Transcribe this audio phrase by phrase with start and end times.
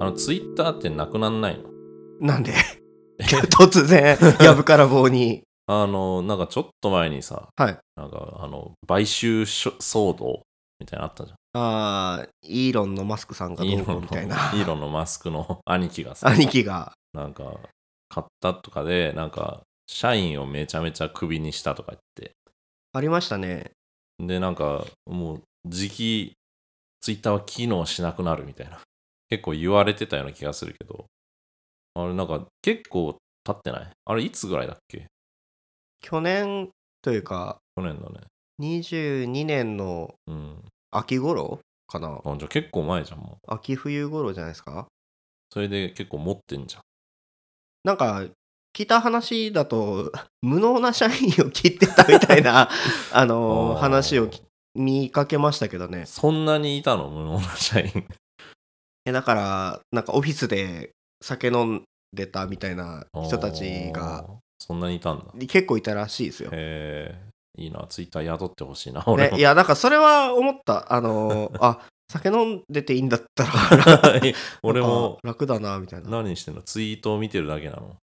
[0.00, 1.64] あのツイッターってなくなんないの？
[2.20, 2.52] なんで？
[3.58, 5.42] 突然やぶから棒に。
[5.66, 7.78] あのなんかちょっと前にさはい。
[7.96, 10.42] なんかあの買収騒動
[10.80, 11.38] みたいなのあったじゃん。
[11.54, 14.36] あーイーロンのマスクさんがどうこうみたいな。
[14.36, 16.92] イーロンの マスクの兄貴がさ兄貴が。
[17.12, 17.58] なんか
[18.08, 22.32] 買ったとかでなんか社員をめちゃめちゃクビにしたとか言って。
[22.92, 23.72] ありましたね。
[24.18, 26.32] でなんかもう時期
[27.00, 28.80] ツイッターは機能しなくなるみたいな
[29.30, 31.06] 結構言われてたような気がするけど。
[31.94, 33.90] あれなんか結構経ってない？
[34.04, 35.06] あれいつぐらいだっけ？
[36.00, 36.70] 去年
[37.02, 38.20] というか去年だね。
[38.60, 42.20] 22年のうん秋頃かな。
[42.24, 43.54] あじゃあ結構前じゃんもう。
[43.54, 44.86] 秋冬頃じゃないですか？
[45.52, 46.82] それで結構持ってんじゃん。
[47.84, 48.24] なんか
[48.76, 51.12] 聞いた話だと 無能な社員
[51.44, 52.68] を切ってたみたいな
[53.12, 53.80] あのあー。
[53.80, 54.42] 話をき
[54.74, 56.06] 見かけましたけどね。
[56.06, 57.08] そんなにいたの？
[57.10, 58.06] 無能な社員
[59.08, 60.90] えだからなんかオフィスで
[61.22, 64.24] 酒飲んでたみたいな人たちが
[64.58, 65.24] そんなにいたんだ。
[65.46, 66.50] 結構いたらしいですよ。
[66.52, 69.38] へえいいなツイッター雇ってほしいな俺ね、も。
[69.38, 70.92] いやなんかそれは思った。
[70.92, 73.50] あの あ酒飲んでていいんだったら
[74.62, 75.18] 俺も。
[75.22, 76.08] 楽だなみたいな。
[76.08, 76.62] 何してんの？
[76.62, 77.96] ツイートを見てるだけなの？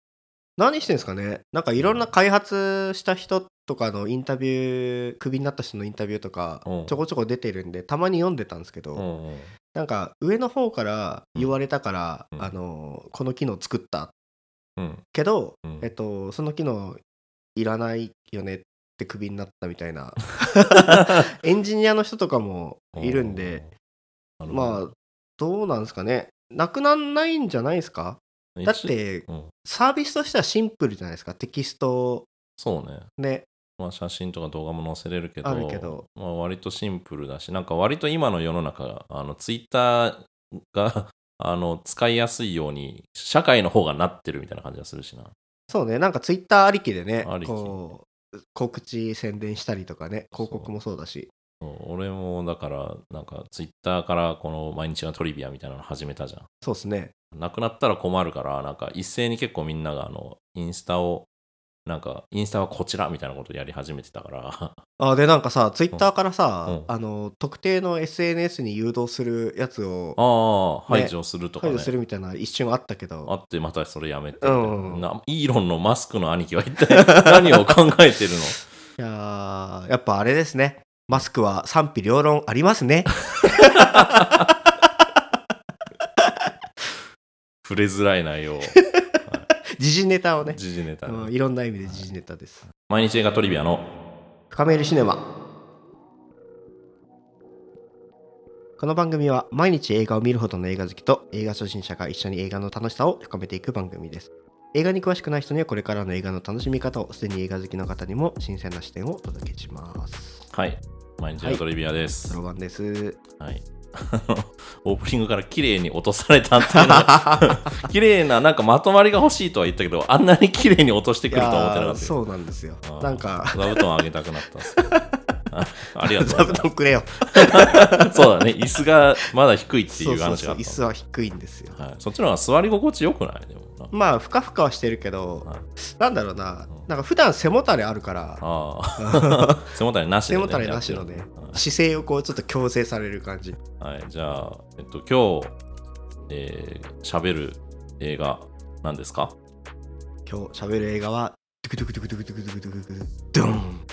[0.58, 1.42] 何してんですかね？
[1.52, 6.86] なんかいろんな開発した人とかのインタビュークビになった人のインタビューとかうん。
[6.86, 9.40] ちょこちょこ出てるんでたまに読んでたんですけど、うんうん
[9.76, 12.42] なんか上の方から言われたから、うん。
[12.44, 14.12] あのこの機能作った。
[14.78, 15.04] うん。
[15.14, 15.80] けど、うん。
[15.84, 16.98] えっと、その機能
[17.56, 18.60] いらないよねっ
[18.98, 20.14] てクビになったみたいな。
[21.44, 23.70] エンジニアの人とかもいるんで。
[24.40, 24.92] まあ
[25.38, 26.30] どうなんですかね。
[26.50, 28.18] なくなんないんじゃないですか？
[28.56, 29.50] だっ一てうん。
[29.66, 31.34] サービスとしてはシンプルじゃないですか。
[31.36, 32.24] テキスト
[32.58, 33.00] そうね。
[33.18, 33.44] ね
[33.78, 36.06] まあ、写真とか動画も載せれるけどけど。
[36.16, 40.26] まあ、割とシンプルだしなんか割と今の世の中あのツイッター
[40.74, 45.30] が あの使いやすいように社会の方がなってるみたいな感じがするしな。
[45.70, 46.94] そうねなんかツイッターありき。
[46.94, 51.30] でねこう告知宣伝したりとかね広告もそうだし。
[51.62, 56.46] 俺もだからなんかツイッターからこの毎日がトリビアみたいなの始めたじゃん。
[56.62, 57.12] そうですね。
[57.36, 61.26] なくなったら困るからなんか一斉に結構みんながあのインスタを
[61.86, 64.74] なんかインスタはこちらみたいなことをやり始めてたから。
[64.98, 66.84] あでなんかさツイッターからさ、うん。
[66.88, 70.16] あの特定の SNS に誘導するやつを
[70.88, 71.74] ああね排除するとかね。
[71.74, 73.28] 排除するみたいな一瞬あったけど。
[73.30, 74.52] あってまたそれやめて、う
[74.98, 75.00] ん。
[75.00, 78.38] なイーロンのマスクの兄貴は一体 何を考えてるの？
[78.98, 80.80] いやーやっぱあれですね。
[81.08, 83.04] マスクは賛否両論ありますね。
[87.68, 88.60] 触れづらい内容
[89.80, 92.68] 時事ネタをね、時事ネタね、うんいろんな意味で時事ネタです。
[92.90, 93.80] 毎日映画トリビアの
[94.50, 95.44] 深めるシネマ。
[98.78, 104.32] この番組は毎日映画を見るほどの映画好きと映画初心者が一緒に映画の楽しさを深めていく番組です。
[104.74, 110.50] 映画に詳しくない人にはこれからの映画の楽しみ方をすでに映画好きの方にも新鮮な視点をお届けします。
[110.52, 110.78] はい。
[111.20, 112.28] 毎日映画トリビアです。
[112.30, 113.18] そろばんです。
[113.40, 113.64] はい、
[114.84, 117.60] オープニングから綺麗に落とされたっていうのは
[117.92, 122.06] 綺麗ななんかまとまりが欲しいとは言ったけどあんなに綺麗に落としていくるとは思ってなかったよ。
[122.08, 122.76] そうなんですよ。
[123.02, 123.44] なんか。
[123.56, 124.76] 座布団あげたくなったんです
[125.96, 126.30] ありがとう。
[126.30, 127.04] 座布団くれよ。
[128.14, 130.56] そうだね、椅子がまだ低いっていう話が。
[130.56, 131.74] 椅子は低いんですよ。
[131.78, 133.62] はい、そっちの方が座り心地よくないでも
[133.92, 135.60] まあ、ふかふかはしてるけど、はい、
[136.00, 138.38] なんだろうな、なんか普段背もたれあるから、
[139.76, 143.54] 背もたれなしで、ね、背もたれなしのね、はい、姿勢をこうちょっと強制される感じ。
[143.80, 145.48] はい、じゃあ、えっと、今日、
[146.30, 147.54] えー、べる
[148.00, 148.40] 映画、
[148.84, 149.30] なんですか？
[150.30, 151.34] 今日喋る映画は、
[151.64, 153.85] ドゥクドゥクドゥクドゥクドゥクドゥクドゥクドゥン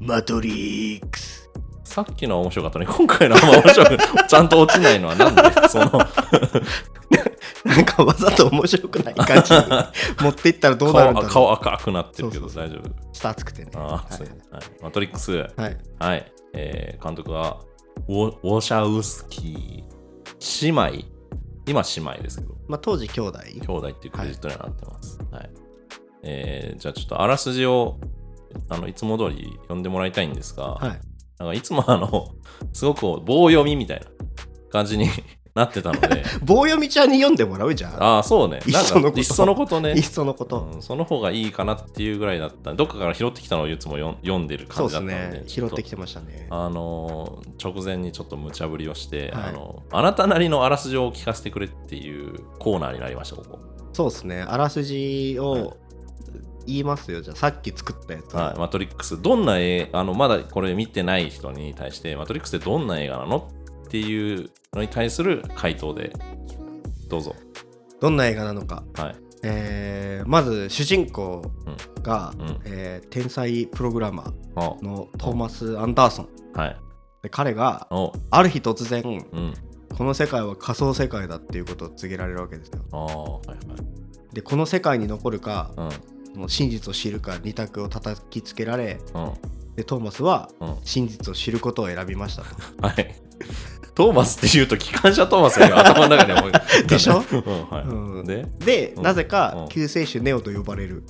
[0.00, 1.50] マトリックス。
[1.84, 2.86] さっきのは面白かったね。
[2.86, 3.96] 今回のあんま面白く、
[4.28, 5.42] ちゃんと落ちないのはなんで？
[5.68, 5.90] その、
[7.64, 9.60] なんかわざと面白くない感じに
[10.20, 11.30] 持っていったらどうなるんだろう。
[11.30, 12.80] 顔顔赤くなってるけど大丈夫。
[12.80, 13.70] ちょっと熱くてね。
[13.76, 14.62] ああ、はそうはい。
[14.82, 15.50] マトリックス、はい。
[15.52, 17.60] い、はい、えー監督は
[18.08, 20.68] ウォ、ウォシャウスキー、姉
[20.98, 21.04] 妹、
[21.66, 23.38] 今姉妹ですけど、まあ当時兄弟。
[23.54, 25.18] 兄弟っていうクレジットにはなってます。
[25.30, 25.50] はい。
[26.24, 27.98] えーじゃあちょっとあらすじを、
[28.68, 31.00] あの、いつも通り読んでもらいたいんですが、はい。
[31.38, 32.28] なんかいつもあの、
[32.72, 34.06] すごく棒読みみたいな
[34.70, 35.08] 感じに
[35.54, 38.02] なってたので、 棒読みちゃんに読んでもらうじゃん。
[38.02, 38.60] ああ、そうね。
[38.66, 39.90] なんかいっそのことね。
[39.90, 40.02] いっ。
[40.02, 42.74] そのこと、うんその方がいいかなっていうぐらいだった。
[42.74, 45.14] どっかから拾ってきたのをいつも読読んでる感じだったので。
[45.14, 45.42] ですね。
[45.46, 46.48] 拾ってきててましたね。
[46.50, 49.44] あのー直前にちょっと無茶ぶりをして、はい。
[49.50, 53.58] あのあなたなりのあらすじを聞かせてくれっていうコーナーになりましたここ、
[53.92, 54.42] そうですね。
[54.42, 55.76] あらすじを
[56.66, 57.20] 言いますよ。
[57.22, 63.50] じゃあさっき作ったやつ、はい、マトリックスどんな映あのまだこれ見てない人に対してマトリックスってどんな映画なの
[63.86, 66.12] っていうのに対する回答で
[67.08, 67.34] どうぞ。
[68.00, 69.16] どんな映画なのか、はい。
[69.42, 71.42] えーまず主人公
[72.02, 72.60] が、うん。
[72.64, 74.60] えー天才プログラマあ。
[74.60, 76.28] ーのトーマス・アンダーソン。
[76.54, 76.76] はい。
[77.22, 78.12] で彼がお。
[78.30, 79.54] ある日突然うん。
[79.96, 82.80] この世界は仮想世界だっていうことを告げられるわけですよ。
[82.92, 84.34] ああはいはい。
[84.34, 85.88] でこの世界に残るかうん
[86.34, 89.32] もう真実を知るか二択を叩きつけられうん。
[89.76, 90.76] でトーマスはうん。
[90.84, 92.48] 真実を知ることを選びましたと。
[92.86, 93.14] はい。
[93.94, 96.52] トーマスって言うと機関車トーマスが頭の中に思い
[96.88, 97.22] でしょ？
[97.30, 98.26] うんはい、うん。
[98.26, 98.46] で？
[98.58, 99.02] で、うん。
[99.02, 99.68] なぜかうん。
[99.68, 101.04] 救世主ネオと呼ばれる。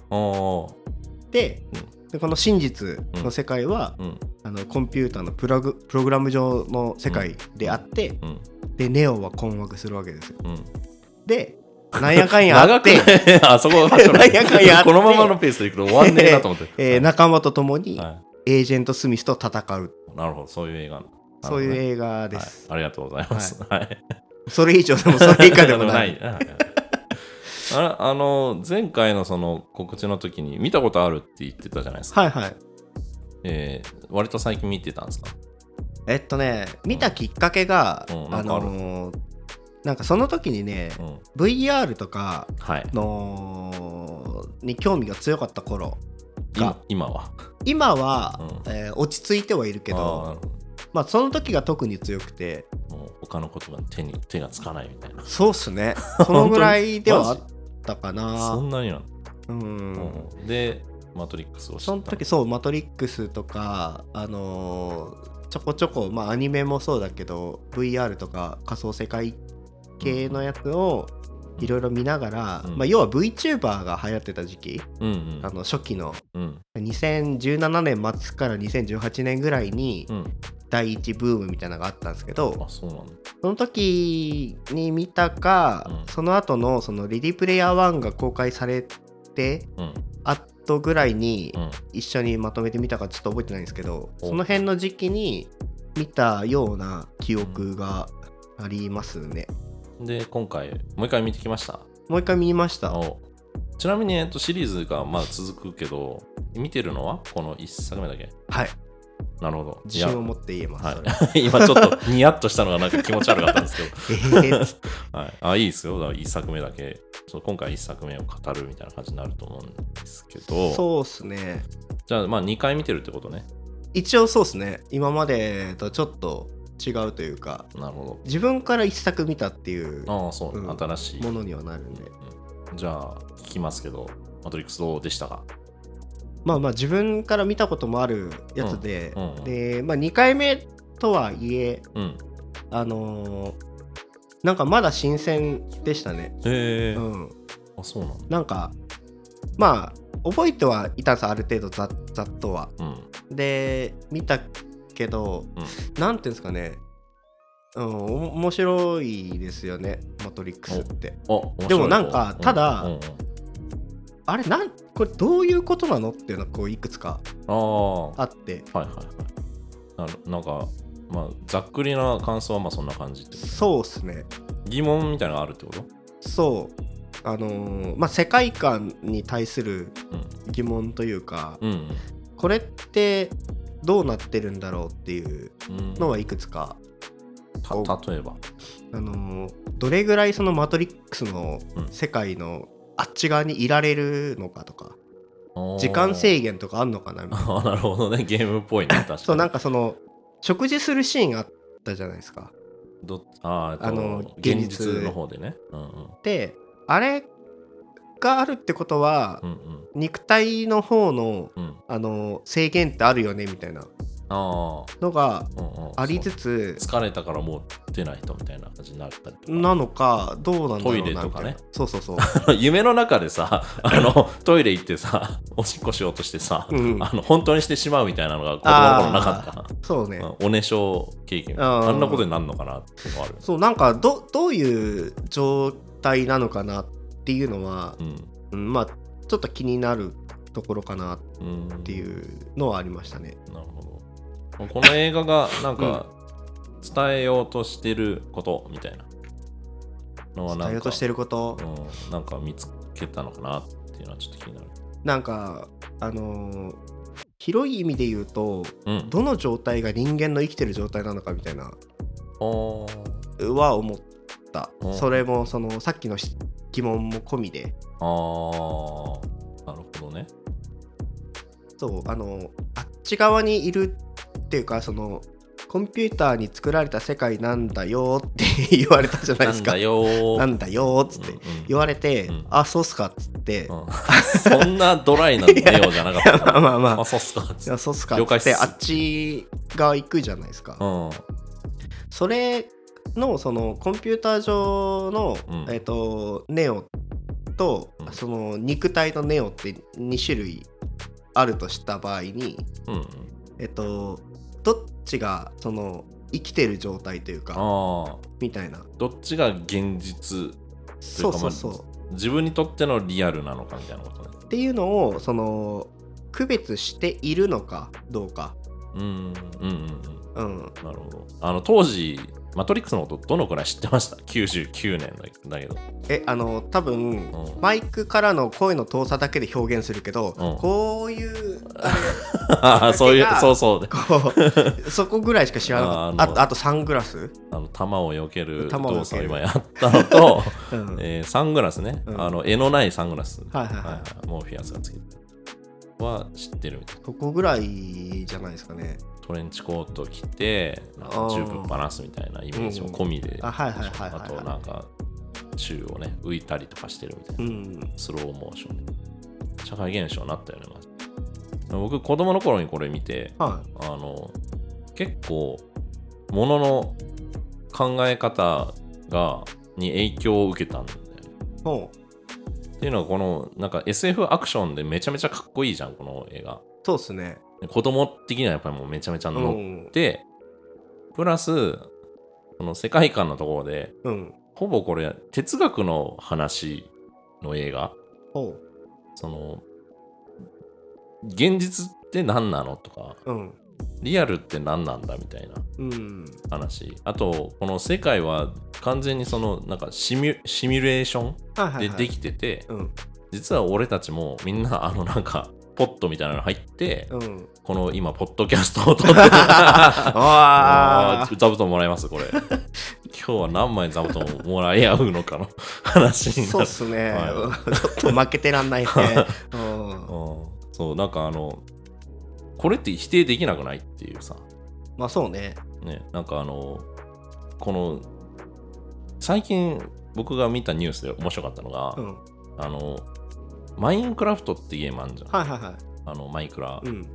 [1.30, 1.62] で
[2.12, 4.18] でこの真実の世界は、うん。
[4.44, 8.38] あのコンピューターのプラグプログラム上の世界であって、うん。
[8.76, 10.36] でネオは困惑するわけですよ。
[10.44, 10.58] うん。
[11.26, 11.58] で
[12.00, 12.98] なんやかんやあって、
[13.42, 21.02] あそこなんやかんやこのままのペースでいくと終わんねえなと思って、 えー仲間と共にはエージェント・スミスと戦う、い、なるほどそういう映画。
[21.42, 23.98] そういう画映画です、はい、ありがとうございます、はい。
[24.48, 26.16] それ以上でもそれ以下でもない。
[26.22, 26.38] はい。
[27.76, 32.56] ああの前回のその告知の時に見たことあるって言ってたじゃないですか、はいはい。
[33.44, 35.30] えー割と最近見てたんですか？
[36.06, 38.64] えっとね見たきっかけが、あうんなんかある？
[38.66, 39.18] のー
[39.84, 41.18] なんかその時にねうん。
[41.36, 42.84] VR とかはい。
[42.92, 45.98] のに興味が強かった頃
[46.56, 47.30] 今が今は？
[47.64, 50.40] 今は、うえー落ち着いてはいるけど
[50.92, 55.22] まあその時が特に強くてもう他のことが手に手がつかないみたいな。
[55.24, 55.94] そうっすね。
[56.24, 57.38] そのぐらいではあっ
[57.82, 59.02] たかそなんなになの、
[59.48, 60.28] うん。
[60.40, 60.46] うん。
[60.46, 60.84] で
[61.14, 69.34] マトリックスをその時そう「マトリックス」とかあのーちょこちょこまあアニメもそうだけど VR とか仮想世界
[69.98, 71.06] 系のやつを
[71.60, 72.76] いろいろ見ながら、うん。
[72.78, 75.40] まあ、要は VTuber が流行ってた時期、うんうん。
[75.42, 76.14] あの初期の。
[76.34, 76.60] うん。
[76.76, 80.24] 2017年末から2018年ぐらいにうん。
[80.70, 82.68] 第一ブームみたいなのがあったんですけど、うなんだ。
[82.68, 86.12] その時に見たか、うん。
[86.12, 88.84] その後のそのレディプレイヤー1が公開され
[89.34, 89.94] てうん。
[90.24, 91.70] 後ぐらいにうん。
[91.92, 94.28] 一緒にまとめてみたかちょっと覚えてないんですけど、お。
[94.30, 95.48] その辺の時期に
[95.96, 98.08] 見たような記憶が
[98.58, 99.46] ありますね。
[100.04, 101.80] で今回もう一回見てきました。
[102.08, 102.94] もう一回見ました。
[102.94, 103.20] お。
[103.78, 106.22] ちなみに、えっと、シリーズがまあ続くけど
[106.54, 108.30] 見てるのはこの1作目だけ？
[108.48, 108.68] はい。
[109.40, 109.82] なるほど。
[109.84, 110.84] 自信を持って言えます。
[110.84, 111.30] は。
[111.34, 113.76] い、今ちょっと ニヤッとしたのがなんか気持ち悪かったんです
[114.08, 114.58] けど、
[115.18, 115.98] はい、あいいですよ。
[115.98, 117.00] だから1作目だけ。
[117.26, 120.72] そう今回1作目を語るみたいな感じになると思うんですけど。
[120.72, 121.64] そうっすね。
[122.06, 123.44] じゃあまあ2回見てるってことね。
[123.92, 124.82] 一応そうっすね。
[124.90, 126.50] 今までとちょっと
[126.84, 131.22] 違うというか、なるほ自分から一作見たっていうどああそう、うん新しい。
[131.22, 132.02] ものにはなるんで。
[132.02, 134.08] うんじゃあ聞きますけど
[134.42, 135.44] マトリックスどうでしたか？
[136.44, 140.66] まあまあ自分から見たこともあるやつで、うんうんで、まあ2回目
[140.98, 142.18] とはいえ、うん。
[142.70, 143.54] あのー
[144.42, 146.36] なんかまだ新鮮でしたね。
[146.44, 147.30] へえ、うん。
[147.78, 148.24] あそうなんだ。
[148.28, 148.72] なんか、
[149.56, 149.90] ま
[150.24, 152.68] あ、覚えてはいたんですある程度ざざっとは。
[152.78, 153.36] うん。
[153.36, 154.38] で、見た
[154.94, 156.00] けど、うん。
[156.00, 156.78] なんていうんですかね、
[157.76, 161.18] うん、お面白いですよね、マトリックスって。
[161.68, 162.86] でもなんかうんただ
[164.26, 169.98] あれなん、これどういうことなのっていうのがこういくつかあって、いはいはい。
[169.98, 170.68] なるなんか
[171.10, 173.46] まあざっくりな感想はまあそんな感じってこと？
[173.48, 174.24] そうっすね。
[174.66, 175.84] 疑問みたいなのがあるってこと？
[176.20, 176.84] そう。
[177.26, 179.88] あのーまあ、世界観に対する
[180.46, 180.52] うん。
[180.52, 181.86] 疑問というか、うん。
[182.36, 183.30] これって
[183.84, 185.94] どうなってるんだろうっていううん。
[185.94, 186.76] のはいくつか、
[187.62, 187.74] た
[188.10, 188.36] 例えば。
[188.92, 191.88] あのーどれぐらいそのマトリックスのうん。
[191.90, 194.96] 世界のあっち側にいられるのかとか、
[195.54, 195.78] あー。
[195.78, 197.62] 時間制限とかあんのかなみたいな。
[197.64, 198.24] なるほどね。
[198.24, 198.94] ゲームっぽいね。
[198.96, 199.18] 確かに。
[199.20, 199.96] そうなんかその
[200.40, 201.48] 食事するシーンあっ
[201.84, 202.52] たじゃないですか。
[203.02, 205.56] どああの現実の方でね。
[205.72, 205.88] うんうん。
[206.22, 206.54] で
[206.86, 207.24] あれ
[208.20, 209.58] があるってことは、うん
[209.94, 211.64] 肉体の方のうん。
[211.64, 213.82] うんあの制限ってあるよねみたいな。
[214.30, 215.46] あのが
[215.96, 221.56] あ、りつつ疲れたからもう出ないとみたいな感じになったりなのかどうなんだろうなトイレとかね。
[221.72, 222.16] そうそうそう。
[222.56, 227.02] 夢の中でさあのトイレ行ってさおしっこしようとしてさ、うん。
[227.02, 230.16] あの本当にしてしまうみたいなのが子供の頃なかったそうね。
[230.16, 231.62] うんおねしょ経験。
[231.62, 238.16] あんなことになるのかなっていうのはあるそうなんかどどういう状態なのかなっていうのは、うん。
[238.52, 240.12] うんまあちょっと気になる
[240.52, 243.36] ところかなっうんていうのはありましたね。
[243.52, 244.02] なるほ
[244.58, 244.66] ど。
[244.68, 246.06] この映画がなんか
[246.94, 249.04] 伝えようとしてることみたいな
[250.36, 251.56] のはなんか伝えようとしてること？
[252.06, 254.68] うん、なんか見つけたのかなっていうのはちょっと気になる。
[255.02, 255.68] なんか
[256.00, 256.74] あのー
[257.38, 259.10] 広い意味で言うとうん。
[259.10, 261.72] どの状態が人間の生きてる状態なのかみたいな
[262.40, 264.70] は思っった。
[264.80, 264.94] うん。
[264.94, 266.16] それもそのさっきの
[266.74, 267.74] 疑問も込みで。
[268.00, 269.66] あー。
[269.66, 270.26] なるほどね。
[271.76, 273.96] そうあのあっち側にいる
[274.38, 275.20] っていうかその
[275.68, 278.44] コンピューターに作られた世界なんだよって
[278.76, 279.72] 言われたじゃないですか。
[279.72, 280.38] なんだよー。
[280.38, 281.66] なんだよーっつってうんうん。
[281.66, 282.46] 言われて、うん。
[282.50, 283.86] あそうっすかっつって、うん。
[284.40, 286.44] そんなドライなネオじゃなかった。
[286.52, 287.04] まあまあまああ。
[287.04, 291.10] そうっすかいやそうっすかっつってあっち側行くじゃないですか、うん。
[292.08, 292.68] それ
[293.16, 295.72] のそのコンピューター上の、うん。
[295.72, 296.88] えっとネオ
[297.56, 298.12] と、うん。
[298.12, 300.66] その肉体のネオって2種類
[301.34, 303.06] あるとした場合にうんうん。
[303.58, 304.20] えっと
[304.62, 308.84] どっちがその生きてる状態というかみたいな。
[308.98, 310.52] どっちが現実
[311.00, 311.70] そうそうそ
[312.10, 312.12] う。
[312.12, 314.28] 自分にとってのリアルなのかみたいなことね。
[314.44, 315.86] っていうのをその
[316.32, 318.54] 区別しているのかどうか。
[318.94, 320.00] うんうんうん
[320.34, 320.46] うん。
[320.46, 320.72] うん。
[320.82, 321.26] なるほど。
[321.40, 322.18] あの当時
[322.54, 325.12] マトリックスのことどのくらい知ってました ?99 年
[325.48, 325.76] だけど。
[326.08, 327.60] えあの多分うん。
[327.60, 330.56] マイクからの声の遠さだけで表現するけど、うん。
[330.58, 331.60] こういう
[332.60, 333.88] ああ そういうそうそう。
[333.88, 334.32] こ
[334.86, 336.22] うそこぐらいしか知らなかった。
[336.24, 340.42] あとあとサングラス、あの球を避ける動作を今やったのと、
[340.72, 340.96] うん。
[341.00, 342.20] えーサングラスね、うん。
[342.20, 344.26] あの絵のないサングラス、はいはいはい。
[344.26, 345.24] モーフィアスがつけてる。
[345.98, 346.96] は知ってるみたい。
[346.96, 353.52] なそこぐらいじゃないですかねトレンチコート着てなんか銃ぶっ放すみたいなイメージも込みで、あ
[354.28, 354.84] となんか
[355.56, 357.92] 宙をね浮いたりとかしてるみたいな、うん。
[357.96, 358.92] スローモーションで。
[359.64, 360.88] 社会現象になったよねまず。
[361.70, 364.30] 僕子供の頃にこれ見てはあの
[364.94, 365.56] 結構
[366.30, 366.94] ものの
[367.72, 368.74] 考え方
[369.08, 369.42] が
[369.78, 371.90] に影響を受けたんだよね。
[372.76, 376.60] っていうのはこのなんか SF アクションでめちゃめちゃかっこいいじゃんこの映画。
[376.82, 379.90] そうっすね子供的にはやっぱりもうめちゃめちゃう乗っん。
[379.92, 380.24] て、
[381.14, 381.72] プラス
[382.58, 384.34] この世界観のところでうん。
[384.54, 386.88] ほぼこれ哲学の話
[387.42, 387.92] の映画。
[388.32, 388.54] ほ
[389.16, 389.62] その
[391.26, 393.54] 現実って何なのとかううん。
[394.02, 396.24] リアルって何なんだみたいなうん。
[396.50, 396.94] 話。
[397.04, 401.34] あとこの世界は完全にそのなんかシミュシミュレーショ
[401.78, 402.90] ンでできてて、うん。
[403.32, 407.48] 実は俺たちもみんなあのなんかポットみたいなの入って、うん。
[407.62, 409.20] この今ポッドキャストを撮ってる。
[409.20, 410.12] あ
[411.24, 412.24] あー座布団もらいますこれ。
[413.26, 415.48] 今日は何枚座布団をもらい合うのかの
[415.82, 416.52] 話になる。
[416.52, 418.88] そうっすね、はちょっと負けてらんないね、
[419.52, 419.90] うん。
[419.90, 420.46] うん。
[420.72, 421.60] そうなんかあの
[422.58, 424.36] これって否定できなくないっていうさ。
[424.96, 425.54] まあそうね。
[425.82, 426.80] ねなんかあの
[427.58, 428.00] この
[429.20, 429.82] 最近
[430.14, 432.16] 僕が見たニュースで面白かったのが、うん。
[432.58, 432.98] あの
[433.76, 435.74] マインクラフトってゲームあるじゃん、はいはいはい。
[436.06, 437.06] あのマイクラ、うん。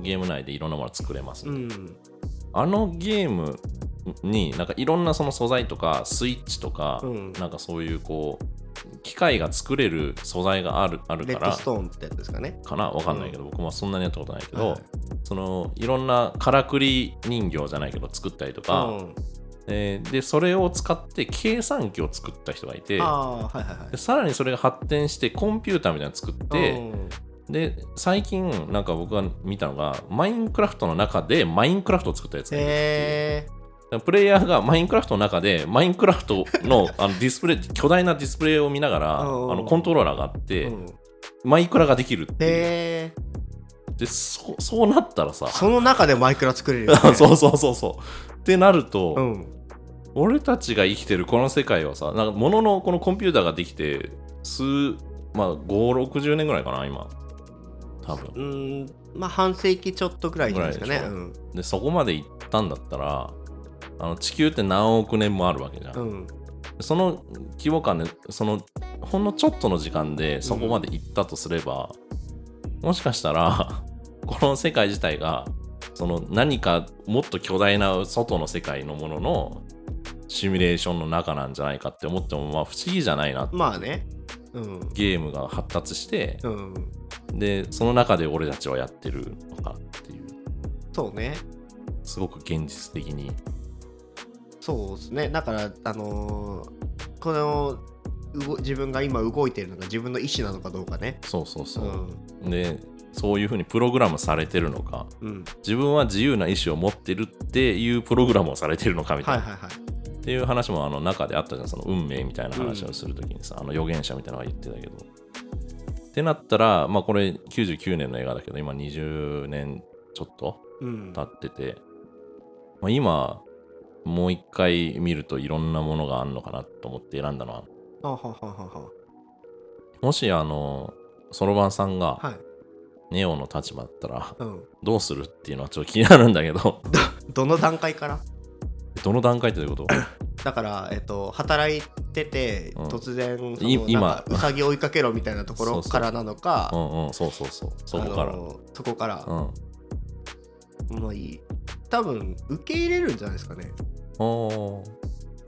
[0.00, 1.96] ゲーム内でいろんなもの作れます、うん。
[2.52, 3.58] あのゲーム
[4.22, 7.32] になんかいろんなその素材とかスイッチとか、うん。
[7.32, 12.60] なんかそういうこう機械が作れる素材があるあるレッドからストーンってやつですかね。
[12.64, 12.90] かな？
[12.90, 14.82] わかんないけど、僕もそんなにやったことないけど、はい
[15.24, 19.14] そのいろんなからくり人形じゃないけど作ったりとか、うん
[19.68, 23.90] えーでそれを使って計算機を作った人がいてはいはいはい。
[23.90, 26.92] でさらにそれが発展してコンピューターみたいなの作って、
[27.48, 32.78] で最近なんか僕が見たのがマインクラフトの中でマインクラフトを作ったやつがいるっていう。
[32.78, 39.56] へえプレイヤーがマインクラフトの中でマインクラフトの あのディスプレイ巨大なディスプレイを見ながらあうん。
[39.58, 40.86] のコントローラーがあって、うん。
[41.44, 43.12] マイクラができるっていう。
[43.96, 48.32] でそそうなったらさその中でマイクラ作れるよ、ね、 そうそうそうそう。
[48.34, 49.55] ってなると、うん
[50.18, 54.10] 俺たちが生きてるこの世界はさなんか物のこのコンピューターができて
[54.42, 54.62] 数
[55.34, 57.06] まあ560年ぐらいかな今。
[58.02, 58.32] 多分。
[58.34, 60.98] うんまあ半世紀ちょっとぐらいじゃないですかね。
[61.00, 63.30] ぐらいででそこまで行ったんだったら
[63.98, 66.26] あの地球って何億年もあるわけじゃん、うん、うん、
[66.80, 67.22] その
[67.58, 68.62] 規模感でその
[69.02, 71.90] ほんのちょっとの時間でそこまで行ったとすれば、
[72.80, 73.82] もしかしたら
[74.26, 75.46] この世界自体が
[75.92, 79.62] その何かもっと巨大な外の世界のものの
[80.28, 84.06] シミュレーションの中なんじゃないかって思ってもまあ不思議じゃないなまあね。
[84.52, 84.80] うん。
[84.94, 86.74] ゲームが発達してうん。
[87.38, 90.24] でその中で俺たちはやってるのかっていう。
[90.92, 91.34] そうね。
[92.02, 93.30] すごく現実的に。
[94.60, 95.28] そうですね。
[95.28, 96.86] だからあのー
[97.20, 97.78] この
[98.58, 101.18] 自分が今動いてるのが自分の意思なのかどうかね。
[101.24, 102.08] そうそうそう。
[102.42, 102.50] う、ん。
[102.50, 102.78] で
[103.12, 105.06] そういうふうにプログラムされてるのか。
[105.20, 105.44] うん。
[105.58, 109.95] 自分は自由な意思を持ってるっていうプログラムをされてるのかみたな、はいいはいはい
[110.26, 114.96] っていう話もあの中であったじゃんその運命みたいな話をするときにさ、あの預言者みたいなのが言ってたけど。
[114.96, 121.12] ってなったらまあこれ99年の映画だけど今20年ちょっとうん。
[121.14, 121.76] 経ってて、
[122.80, 123.40] まあ、今
[124.04, 127.64] もう一回見るといろんなものがあるのかなと思って選んだのは。
[128.02, 128.90] あはははは。
[130.02, 130.92] もしあの
[131.30, 133.14] そろばんさんがはい。
[133.14, 134.64] ネオの立場だったらうん。
[134.82, 136.82] どうするっていうのはちょっと気になるんだけど
[137.32, 138.20] どの段階から？
[139.02, 139.94] どの段階ってどういうこと？
[140.44, 142.86] だから、えっと、働いてて、うん。
[142.86, 143.38] 突然
[143.88, 144.24] 今。
[144.28, 147.12] うさぎ追いかけろみたいなところ からなのかうんうん。
[147.14, 147.70] そうそうそう。
[147.84, 148.34] そこから。
[148.74, 149.24] そこから、
[150.90, 151.02] うん。
[151.02, 151.40] まあいい。
[151.90, 153.72] 多分受け入れるんじゃないですかね。
[154.18, 154.84] おー。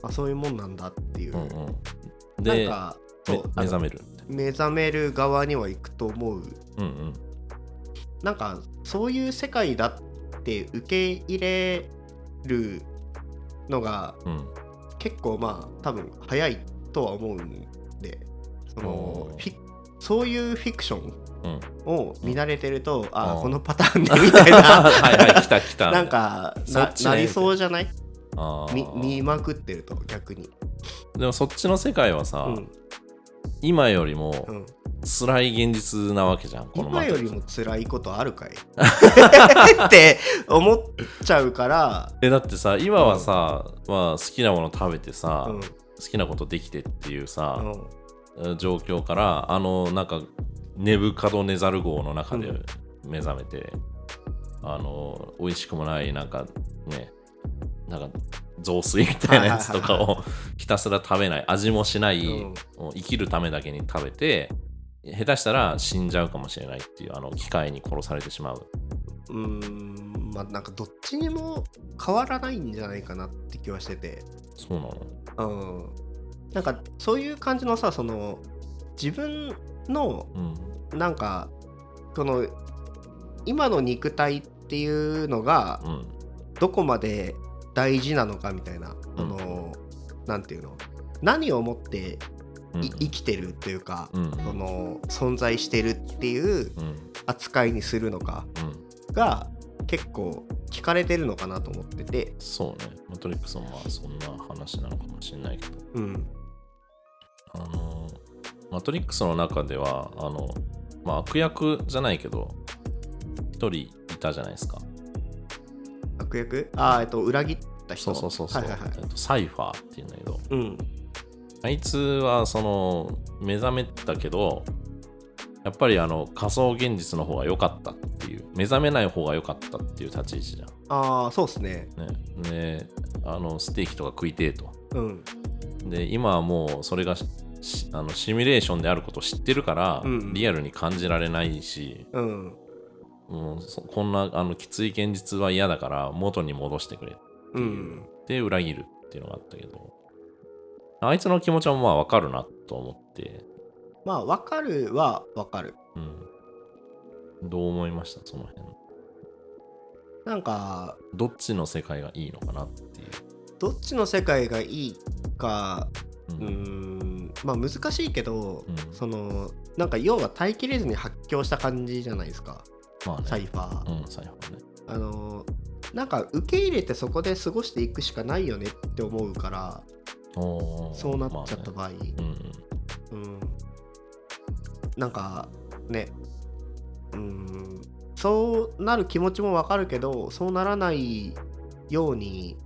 [0.03, 1.49] あそういうもんなんだっていう、うんうん。
[1.49, 2.95] なんでか
[3.27, 4.01] 目覚める。
[4.27, 6.37] 目覚める側には行くと思う。
[6.37, 6.43] うん
[6.77, 7.13] うん。
[8.23, 9.87] なんかそういう世界だ
[10.37, 11.89] って受け入れ
[12.45, 12.81] る
[13.69, 14.45] のがうん。
[14.97, 16.59] 結構まあ多分早い
[16.91, 17.67] とは思うん
[18.01, 18.19] で
[18.73, 19.27] その
[19.99, 21.59] そういうフィクションうん。
[21.85, 23.39] を見慣れてると、あうん。
[23.39, 24.57] あこのパターンねみたいな。
[24.83, 25.89] はいはい来た来た。
[25.91, 27.87] なんかそなっちねなりそうじゃない？
[28.73, 30.49] 見見まくってると逆に。
[31.17, 32.69] でもそっちの世界はさ、うん
[33.61, 34.65] 今よりもうん。
[35.01, 38.49] 辛い現実なわけじゃんこの今よりも辛いことあるかい？
[39.85, 40.17] って
[40.49, 40.77] 思っ
[41.23, 45.61] ちゃうから、スえだってさ今はさ、まあ、好きなもの食べてさ、うん。
[45.61, 45.67] 好
[46.11, 47.63] きなことできてっていうさ
[48.37, 48.57] う、ん。
[48.57, 50.21] 状況からあのなんか
[50.75, 52.65] ネブカドネザル号の中でうん。
[53.05, 53.71] 目覚めて、
[54.61, 56.45] あの美味しくもないなんか
[56.87, 57.13] ね
[57.87, 58.09] なんか
[58.61, 60.23] 雑炊みたいなやつとかはいを
[60.57, 61.45] ひたすら食べない。
[61.47, 62.53] 味もしない、うん。
[62.93, 64.49] 生きるためだけに食べて
[65.05, 68.67] 下手したら死んじゃうかもしれないっていうあの機械に殺されてしまう。
[69.29, 70.31] うーん。
[70.33, 71.63] まあなんかどっちにも
[72.03, 74.23] 変わらないんじゃないかなって気はしてて。
[74.55, 75.49] そうなの？
[75.49, 76.51] うん。
[76.53, 78.39] なんかそういう感じのさその
[79.01, 79.55] 自分
[79.87, 80.27] の
[80.91, 80.97] うん。
[80.97, 81.49] なんか
[82.15, 82.45] この
[83.45, 86.05] 今の肉体っていうのがうん。
[86.59, 87.35] どこまで
[87.73, 89.73] 大事なのかみたいな、その
[90.27, 90.77] なんていうの？
[91.21, 92.17] 何をもって
[92.73, 94.31] 生きてるっていうか、うん。
[94.31, 96.95] その存在してるっていううん。
[97.25, 98.45] 扱いにするのか
[99.07, 99.13] うん。
[99.13, 99.47] が
[99.87, 102.97] 結構聞かれてるのかなと思ってて、そうね。
[103.09, 105.77] マトリックスもまあそんな話なのかもしれないけど。
[105.95, 106.27] うん、
[107.53, 108.07] あの
[108.71, 110.53] マトリックスの中ではあの、
[111.03, 112.53] まあ、悪役じゃないけど
[113.51, 114.79] 一人いたじゃないですか
[116.19, 116.69] 悪役？
[116.75, 118.13] ああえっと裏切った人？
[118.13, 118.91] そうそうそうそう、はいはいはい。
[118.97, 120.39] えっとサイファーっていうんだけど。
[120.51, 120.77] うん。
[121.61, 124.63] あいつはその目覚めたけど
[125.65, 128.45] やっぱりあの仮想現実の方が良かったっていう。
[128.55, 131.89] 目覚めない方が良かったっていう立ち位置じああそうっすね。
[131.97, 132.07] ゃん
[132.43, 132.49] ね。
[132.49, 132.87] で
[133.25, 134.71] あのステーキとか食いてえと。
[134.95, 135.23] うん。
[135.89, 137.15] で今はもうそれが
[137.91, 140.33] あのシミュレーションであることを知ってるから、うん。
[140.33, 142.07] リアルに感じられないし。
[142.13, 142.53] うん
[143.29, 147.17] もうそこんなあのきつい現実は嫌だから元に戻してくれ
[147.53, 147.59] う。
[147.59, 148.05] ん。
[148.27, 149.93] で裏切るっていうのがあったけど。
[151.01, 153.45] あいつの気持ちはまあわかるなと思って、
[154.03, 155.73] まあ分かるは分かる。
[157.41, 158.21] うん、どう思いました？
[158.25, 158.67] その辺。
[160.25, 163.07] なんかどっちの世界がいいのかなっていう、
[163.59, 164.97] どっちの世界がいい
[165.37, 165.87] か
[166.27, 168.93] ううーんまあ難しいけど、うん。
[168.93, 172.65] そのなんか要は耐えきれずに発狂した感じじゃないですか
[173.05, 173.27] まあね。
[173.27, 174.57] サイファー、うん最後ね。
[174.87, 175.45] あの
[175.93, 179.83] なんか受け入れてそこで過ごしていくしかないよねって思うから
[180.35, 181.95] そうなっちゃったまあね。
[181.99, 183.23] 場合、うん。
[183.23, 183.39] うん、
[184.97, 185.49] なんか
[185.87, 186.09] ね
[187.13, 187.81] うん
[188.15, 191.33] そうなる気持ちもわかるけどそうならない
[191.89, 192.57] ように